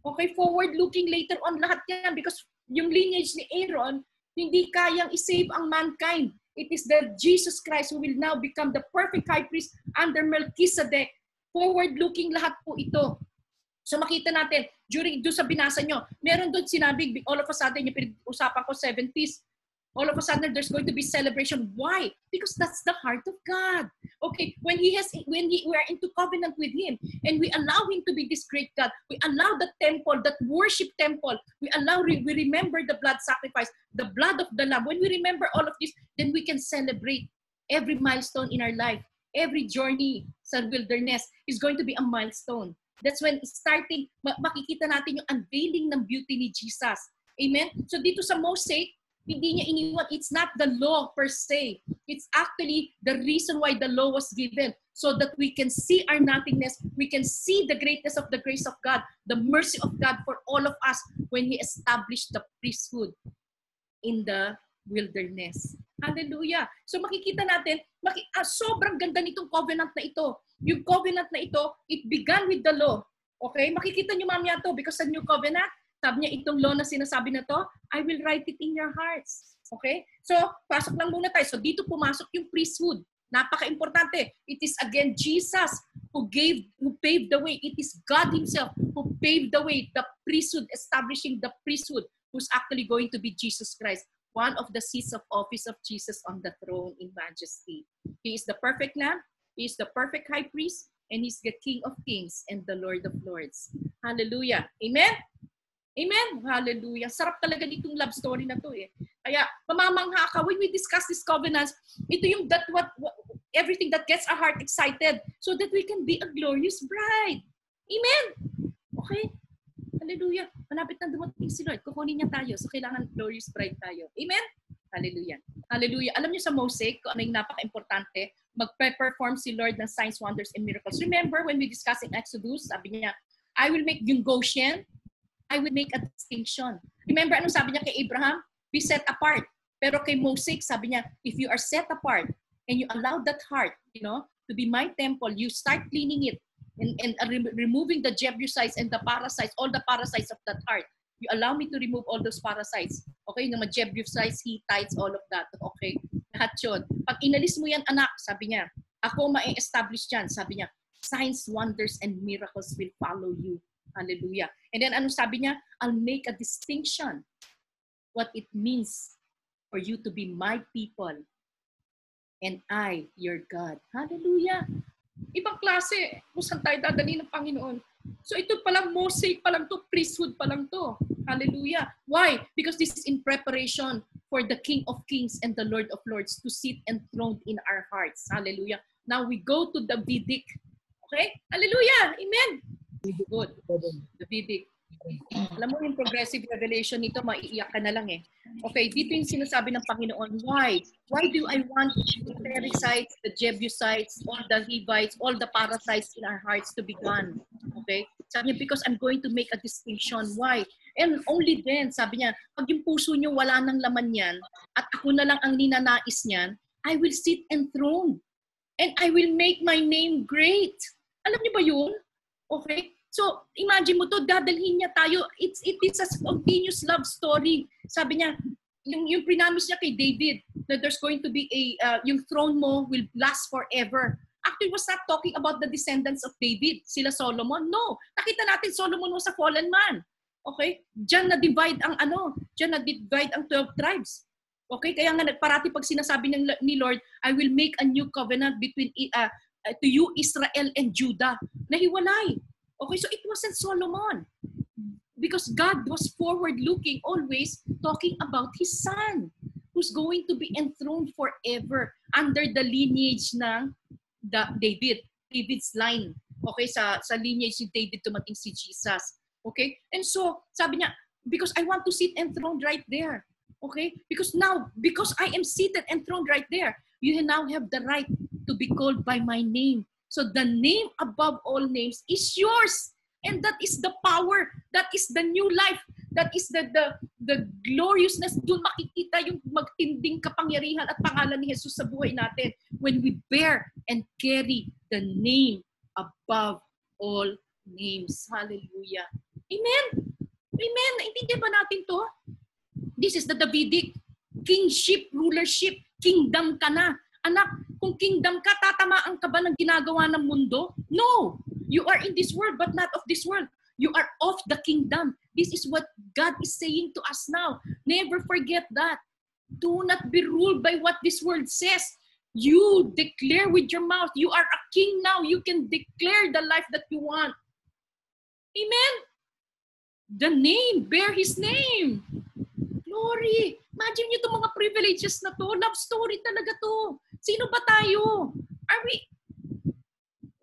[0.00, 2.40] Okay, forward looking later on lahat yan because
[2.72, 4.00] yung lineage ni Aaron,
[4.32, 6.32] hindi kayang isave ang mankind.
[6.56, 11.10] It is the Jesus Christ who will now become the perfect high priest under Melchizedek.
[11.50, 13.18] Forward-looking lahat po ito.
[13.82, 17.90] So makita natin, during doon sa binasa nyo, meron doon sinabi, all of a sudden,
[17.90, 19.42] yung pinag-usapan ko, 70s,
[19.96, 21.72] all of a sudden there's going to be celebration.
[21.74, 22.10] Why?
[22.30, 23.90] Because that's the heart of God.
[24.22, 27.88] Okay, when he has when he, we are into covenant with him and we allow
[27.90, 32.02] him to be this great God, we allow the temple, that worship temple, we allow
[32.02, 34.84] we remember the blood sacrifice, the blood of the lamb.
[34.84, 37.28] When we remember all of this, then we can celebrate
[37.70, 39.02] every milestone in our life.
[39.34, 42.74] Every journey sa wilderness is going to be a milestone.
[43.02, 46.98] That's when starting, makikita natin yung unveiling ng beauty ni Jesus.
[47.40, 47.72] Amen?
[47.88, 48.92] So dito sa Mosaic,
[49.30, 50.06] hindi niya iniwan.
[50.10, 51.78] It's not the law per se.
[52.10, 56.18] It's actually the reason why the law was given so that we can see our
[56.18, 56.82] nothingness.
[56.98, 60.42] We can see the greatness of the grace of God, the mercy of God for
[60.50, 60.98] all of us
[61.30, 63.14] when He established the priesthood
[64.02, 64.58] in the
[64.90, 65.78] wilderness.
[66.02, 66.66] Hallelujah.
[66.88, 70.42] So makikita natin, maki, ah, sobrang ganda nitong covenant na ito.
[70.66, 73.04] Yung covenant na ito, it began with the law.
[73.40, 73.72] Okay?
[73.72, 75.68] Makikita niyo mamaya to because sa new covenant,
[76.00, 79.60] sabi niya, itong law na sinasabi na to, I will write it in your hearts.
[79.68, 80.02] Okay?
[80.24, 80.34] So,
[80.66, 81.46] pasok lang muna tayo.
[81.46, 83.04] So, dito pumasok yung priesthood.
[83.30, 84.34] Napaka-importante.
[84.48, 85.70] It is again Jesus
[86.10, 87.62] who gave, who paved the way.
[87.62, 92.90] It is God Himself who paved the way, the priesthood, establishing the priesthood, who's actually
[92.90, 94.02] going to be Jesus Christ,
[94.34, 97.86] one of the seats of office of Jesus on the throne in majesty.
[98.26, 99.22] He is the perfect Lamb.
[99.54, 103.06] He is the perfect high priest, and He's the King of kings and the Lord
[103.06, 103.70] of lords.
[104.02, 104.66] Hallelujah.
[104.82, 105.14] Amen?
[105.98, 106.28] Amen?
[106.46, 107.10] Hallelujah.
[107.10, 108.88] Sarap talaga nitong love story na to eh.
[109.26, 111.74] Kaya, mamamangha ka, when we discuss this covenants,
[112.06, 113.14] ito yung that what, what
[113.54, 117.42] everything that gets our heart excited so that we can be a glorious bride.
[117.90, 118.24] Amen?
[119.02, 119.24] Okay?
[119.98, 120.46] Hallelujah.
[120.70, 121.82] Malapit na dumating si Lord.
[121.82, 122.54] Kukunin niya tayo.
[122.54, 124.08] So, kailangan glorious bride tayo.
[124.14, 124.44] Amen?
[124.94, 125.38] Hallelujah.
[125.70, 126.12] Hallelujah.
[126.18, 130.66] Alam niyo sa Mosaic, kung ano yung napaka-importante, magpe-perform si Lord ng signs, wonders, and
[130.66, 130.98] miracles.
[130.98, 133.14] Remember when we discuss in Exodus, sabi niya,
[133.54, 134.86] I will make yung Goshen,
[135.50, 136.78] I will make a distinction.
[137.10, 138.38] Remember ano sabi niya kay Abraham?
[138.70, 139.50] Be set apart.
[139.82, 142.30] Pero kay Mosaic, sabi niya, if you are set apart
[142.70, 146.38] and you allow that heart, you know, to be my temple, you start cleaning it
[146.78, 150.62] and, and uh, re- removing the Jebusites and the parasites, all the parasites of that
[150.68, 150.86] heart.
[151.18, 153.04] You allow me to remove all those parasites.
[153.28, 155.50] Okay, yung mga Jebusites, Hittites, all of that.
[155.58, 155.98] Okay,
[156.32, 156.80] lahat yun.
[157.04, 158.70] Pag inalis mo yan, anak, sabi niya,
[159.04, 160.28] ako ma-establish dyan.
[160.32, 160.68] Sabi niya,
[161.04, 163.60] signs, wonders, and miracles will follow you.
[163.96, 164.50] Hallelujah.
[164.72, 165.58] And then ano sabi niya?
[165.80, 167.24] I'll make a distinction
[168.12, 169.16] what it means
[169.70, 171.14] for you to be my people
[172.42, 173.78] and I, your God.
[173.94, 174.66] Hallelujah.
[175.30, 177.78] Ibang klase kung saan tayo dadali ng Panginoon.
[178.24, 180.96] So ito palang mosaic pa lang to, priesthood pa lang to.
[181.28, 181.92] Hallelujah.
[182.08, 182.40] Why?
[182.56, 186.40] Because this is in preparation for the King of Kings and the Lord of Lords
[186.40, 188.26] to sit enthroned in our hearts.
[188.32, 188.80] Hallelujah.
[189.06, 190.48] Now we go to the Davidic.
[191.06, 191.34] Okay?
[191.52, 192.16] Hallelujah.
[192.16, 192.50] Amen.
[193.02, 193.50] Good.
[194.20, 194.68] Davidic.
[195.56, 198.20] Alam mo yung progressive revelation nito, maiiyak ka na lang eh.
[198.66, 200.82] Okay, dito yung sinasabi ng Panginoon, why?
[201.08, 201.94] Why do I want
[202.26, 206.98] the Perizzites, the Jebusites, all the Hivites, all the parasites in our hearts to be
[207.00, 207.38] gone?
[207.82, 208.04] Okay?
[208.28, 210.36] Sabi niya, because I'm going to make a distinction.
[210.36, 210.66] Why?
[210.98, 214.36] And only then, sabi niya, pag yung puso niyo wala nang laman yan,
[214.76, 218.20] at ako na lang ang ninanais niyan, I will sit enthroned.
[218.80, 220.76] And I will make my name great.
[221.24, 221.92] Alam niyo ba yun?
[222.50, 222.98] Okay?
[223.10, 225.26] So, imagine mo to, dadalhin niya tayo.
[225.38, 227.66] It's, it is a continuous love story.
[227.90, 228.38] Sabi niya,
[228.86, 232.58] yung, yung prinamis niya kay David, that there's going to be a, uh, yung throne
[232.58, 234.18] mo will last forever.
[234.46, 237.68] Actually, was not talking about the descendants of David, sila Solomon.
[237.68, 237.98] No.
[238.16, 240.00] Nakita natin Solomon was a fallen man.
[240.46, 240.80] Okay?
[240.96, 244.24] Diyan na-divide ang ano, diyan na-divide ang 12 tribes.
[244.70, 244.94] Okay?
[244.96, 248.94] Kaya nga parati pag sinasabi ng, ni Lord, I will make a new covenant between
[249.12, 249.28] uh,
[249.68, 251.38] uh, to you, Israel and Judah.
[251.72, 252.40] Nahiwalay.
[252.80, 254.26] Okay, so it wasn't Solomon.
[255.18, 259.30] Because God was forward-looking, always talking about His Son,
[259.74, 263.74] who's going to be enthroned forever under the lineage ng
[264.24, 266.14] the David, David's line.
[266.40, 269.20] Okay, sa, sa lineage ni David tumating si Jesus.
[269.44, 269.76] Okay?
[269.92, 270.96] And so, sabi niya,
[271.28, 273.28] because I want to sit enthroned right there.
[273.60, 273.92] Okay?
[274.08, 278.08] Because now, because I am seated enthroned right there, you now have the right
[278.46, 279.86] to be called by my name.
[280.10, 282.92] So the name above all names is yours.
[283.24, 284.48] And that is the power.
[284.72, 285.78] That is the new life.
[286.16, 288.40] That is the the the gloriousness.
[288.40, 293.68] Doon makikita yung magtinding kapangyarihan at pangalan ni Jesus sa buhay natin when we bear
[293.92, 295.60] and carry the name
[296.00, 296.64] above
[296.96, 297.28] all
[297.68, 298.24] names.
[298.32, 299.04] Hallelujah.
[299.52, 299.84] Amen.
[300.56, 300.92] Amen.
[300.96, 302.00] Naintindihan ba natin to?
[302.96, 303.96] This is the Davidic
[304.44, 306.96] kingship, rulership, kingdom ka na.
[307.30, 307.46] Anak,
[307.78, 310.74] kung kingdom ka, tatamaan ka ba ng ginagawa ng mundo?
[310.90, 311.38] No!
[311.70, 313.46] You are in this world, but not of this world.
[313.78, 315.14] You are of the kingdom.
[315.38, 315.86] This is what
[316.18, 317.62] God is saying to us now.
[317.86, 318.98] Never forget that.
[319.62, 321.80] Do not be ruled by what this world says.
[322.34, 324.10] You declare with your mouth.
[324.14, 325.22] You are a king now.
[325.22, 327.34] You can declare the life that you want.
[328.58, 328.92] Amen?
[330.10, 332.02] The name, bear his name.
[332.90, 333.54] Glory.
[333.70, 335.46] Imagine nyo itong mga privileges na to.
[335.46, 336.98] Love story talaga to.
[337.22, 338.34] Sino ba tayo?
[338.66, 338.94] Are we,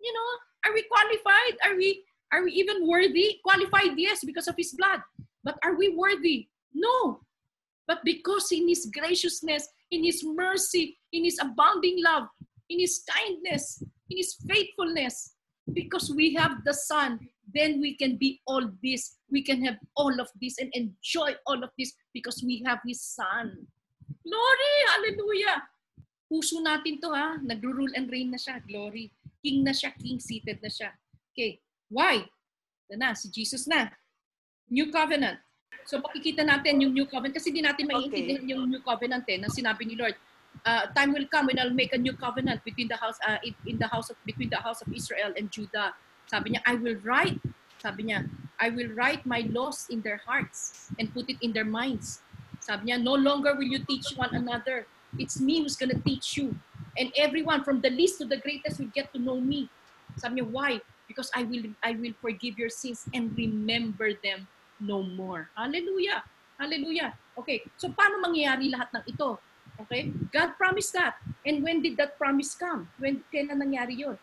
[0.00, 0.30] you know,
[0.64, 1.60] are we qualified?
[1.68, 3.36] Are we, are we even worthy?
[3.44, 5.04] Qualified, yes, because of His blood.
[5.44, 6.48] But are we worthy?
[6.72, 7.20] No.
[7.84, 12.32] But because in His graciousness, in His mercy, in His abounding love,
[12.72, 15.36] in His kindness, in His faithfulness,
[15.72, 19.16] because we have the Son, then we can be all this.
[19.32, 23.00] We can have all of this and enjoy all of this because we have His
[23.00, 23.66] Son.
[24.24, 24.74] Glory!
[24.92, 25.64] Hallelujah!
[26.28, 27.40] Puso natin to ha.
[27.40, 28.60] Nagro-rule and reign na siya.
[28.68, 29.08] Glory.
[29.40, 29.96] King na siya.
[29.96, 30.92] King seated na siya.
[31.32, 31.56] Okay.
[31.88, 32.28] Why?
[32.84, 33.16] Ito na.
[33.16, 33.88] Si Jesus na.
[34.68, 35.40] New covenant.
[35.88, 38.52] So pakikita natin yung new covenant kasi di natin maiintindihan okay.
[38.52, 40.12] yung new covenant eh na sinabi ni Lord.
[40.68, 43.80] Uh, time will come when I'll make a new covenant between the house uh, in
[43.80, 45.96] the house of between the house of Israel and Judah.
[46.28, 47.40] Sabi niya, I will write.
[47.80, 48.28] Sabi niya,
[48.60, 52.20] I will write my laws in their hearts and put it in their minds.
[52.60, 54.84] Sabi niya, no longer will you teach one another.
[55.16, 56.52] It's me who's gonna teach you.
[57.00, 59.72] And everyone from the least to the greatest will get to know me.
[60.20, 60.72] Sabi niya, why?
[61.08, 64.44] Because I will I will forgive your sins and remember them
[64.76, 65.48] no more.
[65.56, 66.22] Hallelujah.
[66.60, 67.14] Hallelujah.
[67.38, 69.38] Okay, so paano mangyayari lahat ng ito?
[69.86, 70.10] Okay?
[70.34, 71.16] God promised that.
[71.46, 72.90] And when did that promise come?
[72.98, 74.18] When kailan nangyari 'yon?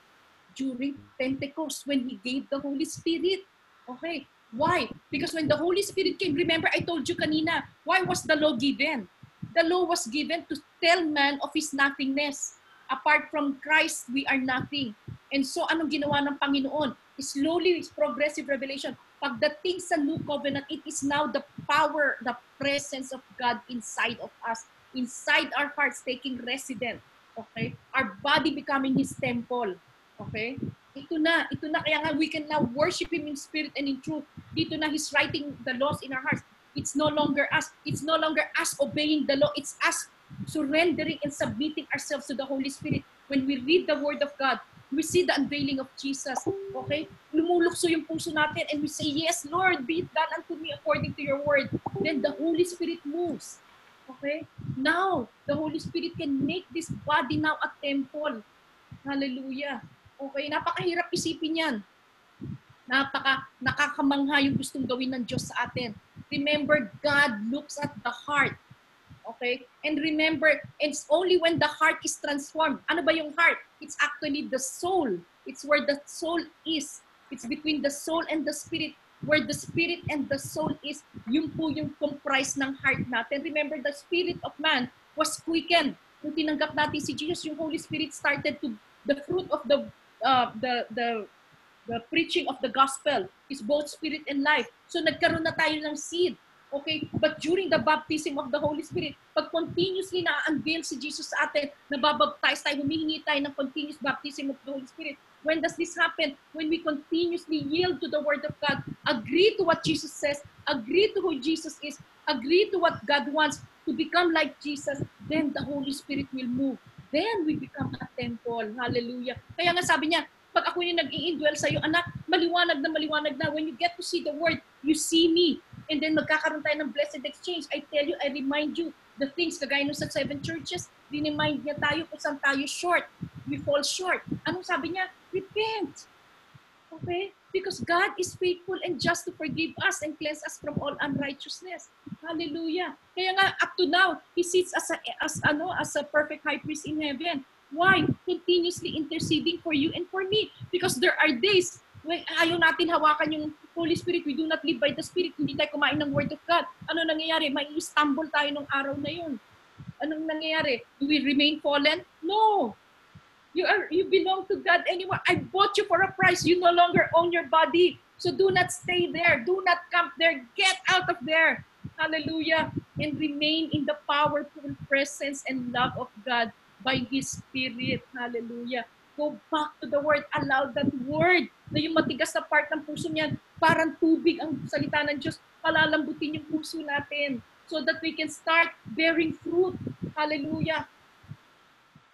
[0.56, 3.44] During Pentecost when he gave the Holy Spirit.
[3.88, 4.26] Okay?
[4.56, 4.88] Why?
[5.12, 8.56] Because when the Holy Spirit came, remember I told you kanina, why was the law
[8.56, 9.08] given?
[9.56, 12.56] The law was given to tell man of his nothingness.
[12.90, 14.96] Apart from Christ, we are nothing.
[15.34, 16.96] And so anong ginawa ng Panginoon?
[17.20, 18.96] Slowly, progressive revelation.
[19.24, 24.30] Pagdating sa New Covenant, it is now the power, the presence of God inside of
[24.44, 27.00] us, inside our hearts, taking resident.
[27.34, 27.74] Okay?
[27.96, 29.80] Our body becoming His temple.
[30.22, 30.58] Okay?
[30.96, 31.84] Ito na, ito na.
[31.84, 34.24] Kaya nga, we can now worship Him in spirit and in truth.
[34.56, 36.44] Dito na He's writing the laws in our hearts.
[36.76, 37.72] It's no longer us.
[37.88, 39.52] It's no longer us obeying the law.
[39.56, 40.08] It's us
[40.48, 43.04] surrendering and submitting ourselves to the Holy Spirit.
[43.28, 44.60] When we read the Word of God,
[44.92, 46.40] we see the unveiling of Jesus.
[46.76, 47.08] Okay?
[47.34, 51.14] Lumulukso yung puso natin and we say, Yes, Lord, be it done unto me according
[51.16, 51.72] to your word.
[52.00, 53.60] Then the Holy Spirit moves.
[54.10, 54.46] Okay?
[54.78, 58.44] Now, the Holy Spirit can make this body now a temple.
[59.04, 59.82] Hallelujah.
[60.20, 60.46] Okay?
[60.48, 61.76] Napakahirap isipin yan.
[62.86, 65.98] Napaka, nakakamangha yung gustong gawin ng Diyos sa atin.
[66.30, 68.58] Remember, God looks at the heart.
[69.26, 69.66] Okay?
[69.82, 72.80] And remember, it's only when the heart is transformed.
[72.90, 73.58] Ano ba yung heart?
[73.82, 75.10] It's actually the soul.
[75.50, 77.02] It's where the soul is.
[77.34, 78.94] It's between the soul and the spirit.
[79.26, 83.42] Where the spirit and the soul is, yung po yung comprise ng heart natin.
[83.42, 85.98] Remember, the spirit of man was quickened.
[86.22, 89.90] Kung tinanggap natin si Jesus, yung Holy Spirit started to, the fruit of the,
[90.24, 91.28] uh, the, the,
[91.88, 94.68] the preaching of the gospel is both spirit and life.
[94.88, 96.38] So nagkaroon na tayo ng seed
[96.76, 97.08] Okay?
[97.14, 101.72] But during the baptism of the Holy Spirit, pag continuously na-unveil si Jesus sa atin,
[101.88, 105.16] nababaptize tayo, humihingi tayo ng continuous baptism of the Holy Spirit.
[105.46, 106.36] When does this happen?
[106.52, 111.14] When we continuously yield to the Word of God, agree to what Jesus says, agree
[111.16, 111.96] to who Jesus is,
[112.28, 115.00] agree to what God wants to become like Jesus,
[115.30, 116.78] then the Holy Spirit will move.
[117.16, 118.76] Then we become a temple.
[118.76, 119.40] Hallelujah.
[119.56, 123.56] Kaya nga sabi niya, pag ako yung nag-i-indwell sa'yo, anak, maliwanag na maliwanag na.
[123.56, 126.92] When you get to see the Word, you see me and then magkakaroon tayo ng
[126.92, 127.72] blessed exchange.
[127.72, 131.80] I tell you, I remind you, the things kagaya nung sa seven churches, remind niya
[131.80, 133.08] tayo kung saan tayo short.
[133.48, 134.28] We fall short.
[134.44, 135.08] Anong sabi niya?
[135.32, 136.12] Repent.
[136.92, 137.32] Okay?
[137.56, 141.88] Because God is faithful and just to forgive us and cleanse us from all unrighteousness.
[142.20, 143.00] Hallelujah.
[143.16, 146.60] Kaya nga, up to now, He sits as a, as, ano, as a perfect high
[146.60, 147.48] priest in heaven.
[147.72, 148.04] Why?
[148.28, 150.52] Continuously interceding for you and for me.
[150.68, 154.84] Because there are days when ayaw natin hawakan yung Holy Spirit, we do not live
[154.84, 156.68] by the Spirit, hindi tayo kumain ng Word of God.
[156.92, 157.50] Ano nangyayari?
[157.50, 159.40] May stumble tayo nung araw na yun.
[160.04, 160.86] Anong nangyayari?
[161.00, 162.06] Do we remain fallen?
[162.20, 162.76] No.
[163.56, 165.16] You are you belong to God anyway.
[165.32, 166.44] I bought you for a price.
[166.44, 168.04] You no longer own your body.
[168.20, 169.44] So do not stay there.
[169.48, 170.44] Do not camp there.
[170.60, 171.64] Get out of there.
[171.96, 172.76] Hallelujah.
[173.00, 176.52] And remain in the powerful presence and love of God
[176.84, 178.04] by His Spirit.
[178.12, 178.84] Hallelujah.
[179.16, 180.28] Go back to the Word.
[180.36, 185.02] Allow that Word na yung matigas na part ng puso niyan, parang tubig ang salita
[185.08, 189.74] ng Diyos, palalambutin yung puso natin so that we can start bearing fruit.
[190.14, 190.86] Hallelujah.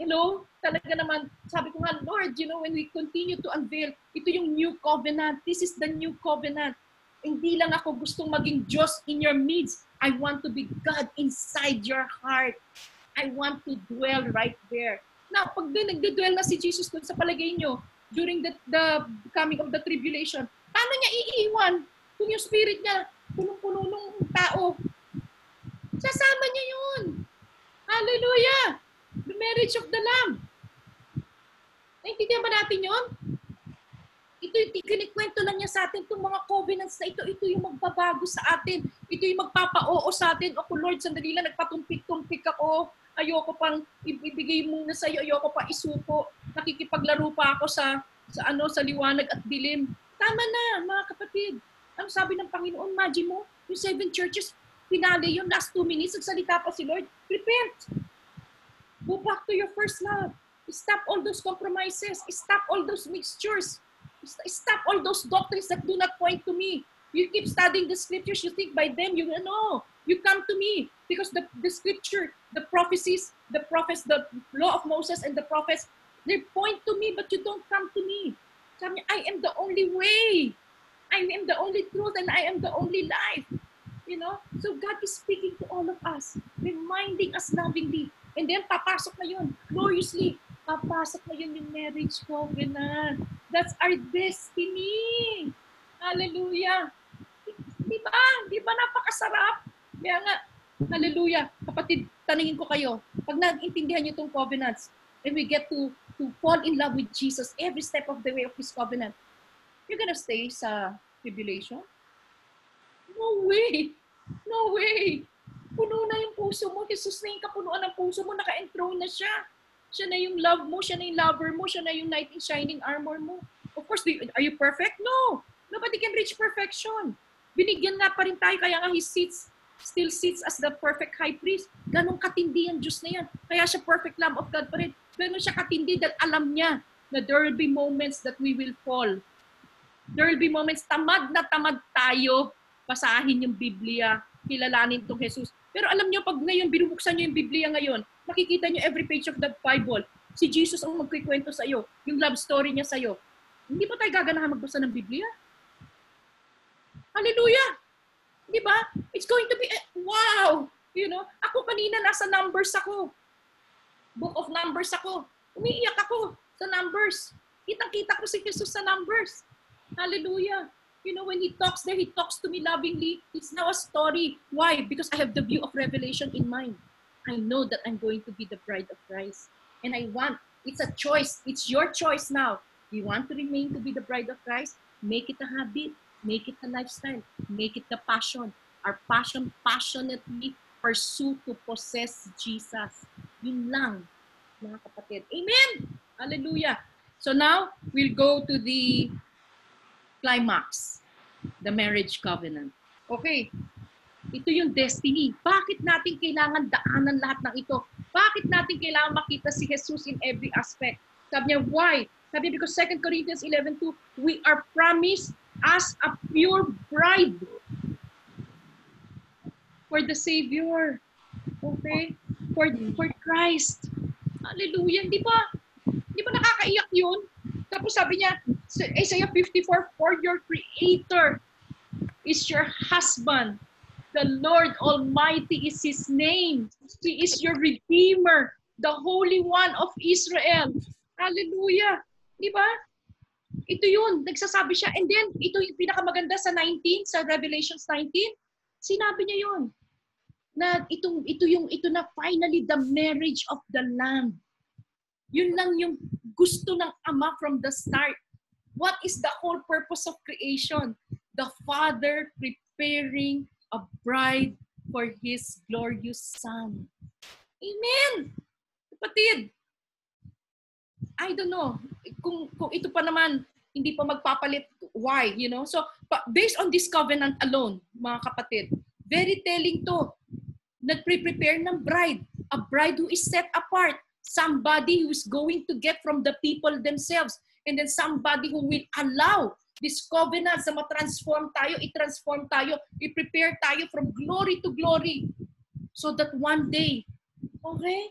[0.01, 0.49] Hello?
[0.65, 4.57] Talaga naman, sabi ko nga, Lord, you know, when we continue to unveil, ito yung
[4.57, 5.45] new covenant.
[5.45, 6.73] This is the new covenant.
[7.21, 9.85] Hindi lang ako gustong maging Diyos in your midst.
[10.01, 12.57] I want to be God inside your heart.
[13.13, 15.05] I want to dwell right there.
[15.29, 17.77] Now, pag din nagde-dwell na si Jesus dun sa palagay nyo,
[18.09, 19.05] during the, the
[19.37, 21.73] coming of the tribulation, paano niya iiwan
[22.17, 23.05] kung yung spirit niya
[23.37, 24.73] punong-puno ng tao?
[26.01, 27.21] Sasama niya yun.
[27.85, 28.81] Hallelujah!
[29.27, 30.41] The marriage of the Lamb.
[32.01, 33.03] Naintindihan ba natin yun?
[34.41, 38.25] Ito yung kinikwento lang niya sa atin, itong mga covenants na ito, ito yung magbabago
[38.25, 38.81] sa atin.
[39.05, 40.57] Ito yung magpapa-oo sa atin.
[40.57, 42.89] O Lord, sandali lang, nagpatumpik-tumpik ako.
[43.21, 46.33] Ayoko pang ibigay muna sa iyo, ayoko pa isuko.
[46.57, 49.91] Nakikipaglaro pa ako sa sa ano sa liwanag at dilim.
[50.15, 51.59] Tama na, mga kapatid.
[51.99, 54.55] Ang sabi ng Panginoon, imagine mo, yung seven churches,
[54.87, 57.77] finale yung last two minutes, nagsalita pa si Lord, repent.
[59.07, 60.31] Go back to your first love.
[60.69, 62.23] Stop all those compromises.
[62.29, 63.79] Stop all those mixtures.
[64.23, 66.85] Stop all those doctrines that do not point to me.
[67.13, 69.83] You keep studying the scriptures, you think by them you know.
[70.05, 74.85] You come to me because the, the scripture, the prophecies, the prophets, the law of
[74.85, 75.87] Moses and the prophets,
[76.25, 78.33] they point to me, but you don't come to me.
[78.79, 80.55] Sabi niya, I am the only way.
[81.11, 83.45] I am the only truth and I am the only life.
[84.07, 84.39] You know?
[84.61, 88.09] So God is speaking to all of us, reminding us lovingly.
[88.37, 90.39] And then papasok na yun, gloriously.
[90.63, 93.27] Papasok na yun yung marriage covenant.
[93.51, 95.51] That's our destiny.
[95.99, 96.91] Hallelujah.
[97.81, 98.23] Di ba?
[98.47, 99.55] Di ba napakasarap?
[100.01, 100.35] Kaya nga,
[100.89, 101.53] Hallelujah.
[101.61, 104.89] Kapatid, tanungin ko kayo, pag nag-intindihan niyo itong covenants,
[105.21, 108.49] and we get to to fall in love with Jesus every step of the way
[108.49, 109.13] of His covenant,
[109.85, 111.85] you're gonna stay sa tribulation?
[113.13, 113.93] No way!
[114.49, 115.29] No way!
[115.71, 116.83] Puno na yung puso mo.
[116.87, 118.35] Jesus na yung kapunuan ng puso mo.
[118.35, 119.31] Naka-enthroned na siya.
[119.91, 120.79] Siya na yung love mo.
[120.83, 121.63] Siya na yung lover mo.
[121.67, 123.39] Siya na yung knight in shining armor mo.
[123.75, 124.99] Of course, are you perfect?
[124.99, 125.43] No!
[125.71, 127.15] Nobody can reach perfection.
[127.55, 128.59] Binigyan nga pa rin tayo.
[128.59, 129.47] Kaya nga he sits,
[129.79, 131.71] still sits as the perfect high priest.
[131.87, 133.25] Ganon katindi ang Diyos na yan.
[133.47, 134.91] Kaya siya perfect Lamb of God pa rin.
[135.15, 139.19] Ganon siya katindi dahil alam niya na there will be moments that we will fall.
[140.11, 142.51] There will be moments, tamad na tamad tayo
[142.83, 145.53] basahin yung Biblia, kilalanin itong Jesus.
[145.71, 149.37] Pero alam niyo, pag ngayon, binubuksan niyo yung Biblia ngayon, makikita niyo every page of
[149.37, 150.03] the Bible,
[150.35, 153.19] si Jesus ang magkikwento sa iyo, yung love story niya sa iyo.
[153.67, 155.27] Hindi ba tayo gaganahan magbasa ng Biblia?
[157.11, 157.69] Hallelujah!
[158.51, 158.75] Di ba?
[159.15, 160.67] It's going to be, wow!
[160.91, 163.15] You know, ako kanina nasa numbers ako.
[164.11, 165.23] Book of Numbers ako.
[165.55, 167.31] Umiiyak ako sa numbers.
[167.63, 169.47] Kitang-kita ko si Jesus sa numbers.
[169.95, 170.67] Hallelujah.
[171.03, 173.21] You know, when he talks there, he talks to me lovingly.
[173.33, 174.37] It's now a story.
[174.51, 174.81] Why?
[174.81, 176.75] Because I have the view of Revelation in mind.
[177.27, 179.49] I know that I'm going to be the bride of Christ.
[179.83, 181.41] And I want, it's a choice.
[181.45, 182.61] It's your choice now.
[182.91, 184.75] You want to remain to be the bride of Christ?
[185.01, 185.91] Make it a habit.
[186.23, 187.23] Make it a lifestyle.
[187.49, 188.53] Make it the passion.
[188.85, 193.05] Our passion, passionately pursue to possess Jesus.
[193.41, 194.09] Yun lang,
[194.61, 195.21] mga kapatid.
[195.29, 195.97] Amen!
[196.17, 196.81] Hallelujah!
[197.21, 199.13] So now, we'll go to the
[200.21, 201.01] climax,
[201.65, 202.71] the marriage covenant.
[203.11, 203.51] Okay,
[204.29, 205.33] ito yung destiny.
[205.41, 207.83] Bakit natin kailangan daanan lahat ng ito?
[208.13, 211.01] Bakit natin kailangan makita si Jesus in every aspect?
[211.33, 212.05] Sabi niya, why?
[212.29, 213.91] Sabi niya, because 2 Corinthians 11.2,
[214.21, 215.33] we are promised
[215.65, 217.35] as a pure bride
[219.91, 221.01] for the Savior.
[221.59, 222.15] Okay?
[222.55, 223.89] For, for Christ.
[224.45, 225.09] Hallelujah.
[225.11, 225.39] Di ba?
[226.15, 227.25] Di ba nakakaiyak yun?
[227.67, 228.37] Tapos sabi niya,
[228.71, 229.67] sa Isaiah 54,
[229.99, 231.43] For your Creator
[232.23, 233.59] is your husband.
[234.15, 236.71] The Lord Almighty is His name.
[237.03, 240.71] He is your Redeemer, the Holy One of Israel.
[241.19, 241.99] Hallelujah.
[242.39, 242.63] Di ba?
[243.67, 244.95] Ito yun, nagsasabi siya.
[244.95, 248.07] And then, ito yung pinakamaganda sa 19, sa Revelations 19.
[248.79, 249.61] Sinabi niya yun
[250.55, 254.39] na itong ito yung ito na finally the marriage of the lamb.
[255.31, 255.95] Yun lang yung
[256.39, 258.15] gusto ng ama from the start.
[258.81, 260.97] What is the whole purpose of creation?
[261.37, 264.57] The Father preparing a bride
[264.89, 266.89] for His glorious Son.
[267.61, 268.33] Amen!
[268.89, 269.53] Kapatid,
[271.13, 271.77] I don't know,
[272.25, 274.65] kung, kung ito pa naman, hindi pa magpapalit,
[274.97, 275.61] why, you know?
[275.69, 275.85] So,
[276.33, 278.65] based on this covenant alone, mga kapatid,
[279.05, 280.09] very telling to
[280.81, 282.25] nagpre-prepare ng bride.
[282.49, 284.01] A bride who is set apart.
[284.25, 287.37] Somebody who is going to get from the people themselves.
[287.67, 293.89] And then somebody who will allow this covenant na ma-transform tayo, i-transform tayo, i-prepare tayo
[293.89, 295.25] from glory to glory.
[295.93, 297.05] So that one day,
[297.65, 298.01] okay,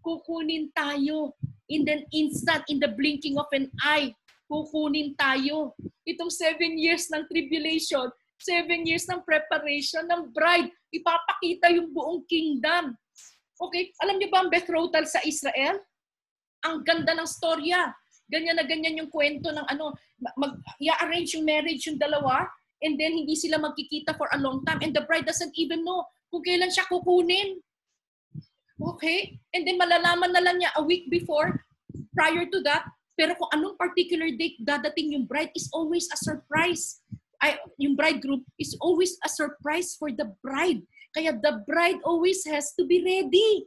[0.00, 1.36] kukunin tayo
[1.68, 4.12] in the instant, in the blinking of an eye,
[4.48, 5.76] kukunin tayo.
[6.08, 8.08] Itong seven years ng tribulation,
[8.40, 10.72] seven years ng preparation ng bride.
[10.88, 12.96] Ipapakita yung buong kingdom.
[13.60, 13.92] Okay?
[14.00, 15.76] Alam niyo ba ang betrothal sa Israel?
[16.64, 17.92] Ang ganda ng storya.
[18.28, 19.96] Ganyan na ganyan yung kwento ng ano,
[20.36, 22.44] mag, i-arrange yung marriage yung dalawa,
[22.84, 26.04] and then hindi sila magkikita for a long time, and the bride doesn't even know
[26.28, 27.58] kung kailan siya kukunin.
[28.78, 29.40] Okay?
[29.56, 31.64] And then malalaman na lang niya a week before,
[32.14, 32.86] prior to that,
[33.18, 37.02] pero kung anong particular date dadating yung bride is always a surprise.
[37.42, 40.82] Ay, yung bridegroom is always a surprise for the bride.
[41.14, 43.66] Kaya the bride always has to be ready.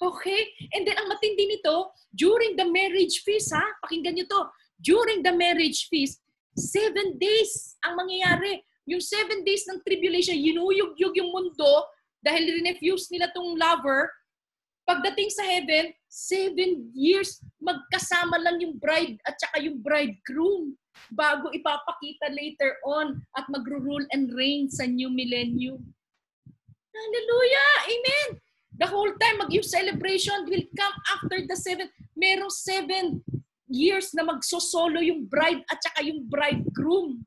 [0.00, 0.40] Okay?
[0.72, 3.62] And then ang matindi nito, during the marriage feast, ha?
[3.84, 4.42] Pakinggan nyo to.
[4.80, 6.24] During the marriage feast,
[6.56, 8.64] seven days ang mangyayari.
[8.88, 11.84] Yung seven days ng tribulation, yinuyug-yug yung mundo
[12.24, 14.08] dahil rinefuse nila tong lover.
[14.88, 20.74] Pagdating sa heaven, seven years, magkasama lang yung bride at saka yung bridegroom
[21.14, 25.78] bago ipapakita later on at magro-rule and reign sa new millennium.
[26.90, 27.72] Hallelujah!
[27.86, 28.49] Amen!
[28.80, 31.92] The whole time, mag yung celebration will come after the seven.
[32.16, 33.20] Merong seven
[33.68, 37.20] years na magsosolo yung bride at saka yung bridegroom.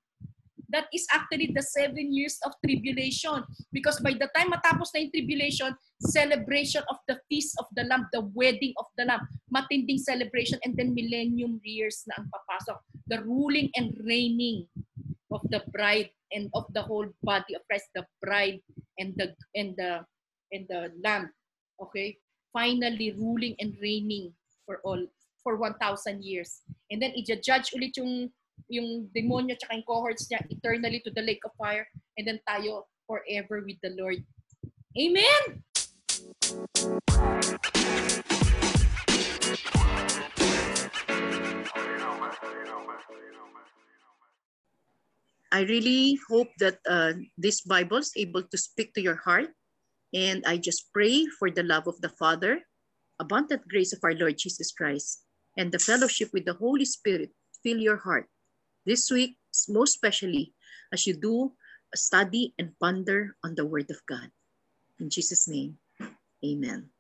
[0.74, 3.46] That is actually the seven years of tribulation.
[3.70, 8.10] Because by the time matapos na yung tribulation, celebration of the feast of the Lamb,
[8.10, 9.22] the wedding of the Lamb,
[9.54, 12.82] matinding celebration, and then millennium years na ang papasok.
[13.06, 14.66] The ruling and reigning
[15.30, 18.58] of the bride and of the whole body of Christ, the bride
[18.98, 20.02] and the and the
[20.50, 21.30] and the Lamb.
[21.90, 22.18] Okay?
[22.52, 24.32] Finally ruling and reigning
[24.66, 25.02] for all
[25.44, 26.64] for 1,000 years.
[26.90, 28.32] And then i-judge ulit yung
[28.72, 31.84] yung demonyo tsaka yung cohorts niya eternally to the lake of fire
[32.16, 34.24] and then tayo forever with the Lord.
[34.96, 35.66] Amen!
[45.54, 49.54] I really hope that uh, this Bible is able to speak to your heart.
[50.14, 52.62] And I just pray for the love of the Father,
[53.20, 55.26] abundant grace of our Lord Jesus Christ,
[55.58, 57.34] and the fellowship with the Holy Spirit
[57.64, 58.30] fill your heart
[58.86, 59.38] this week,
[59.70, 60.54] most especially
[60.92, 61.54] as you do
[61.96, 64.30] study and ponder on the Word of God.
[65.00, 65.78] In Jesus' name,
[66.46, 66.93] amen.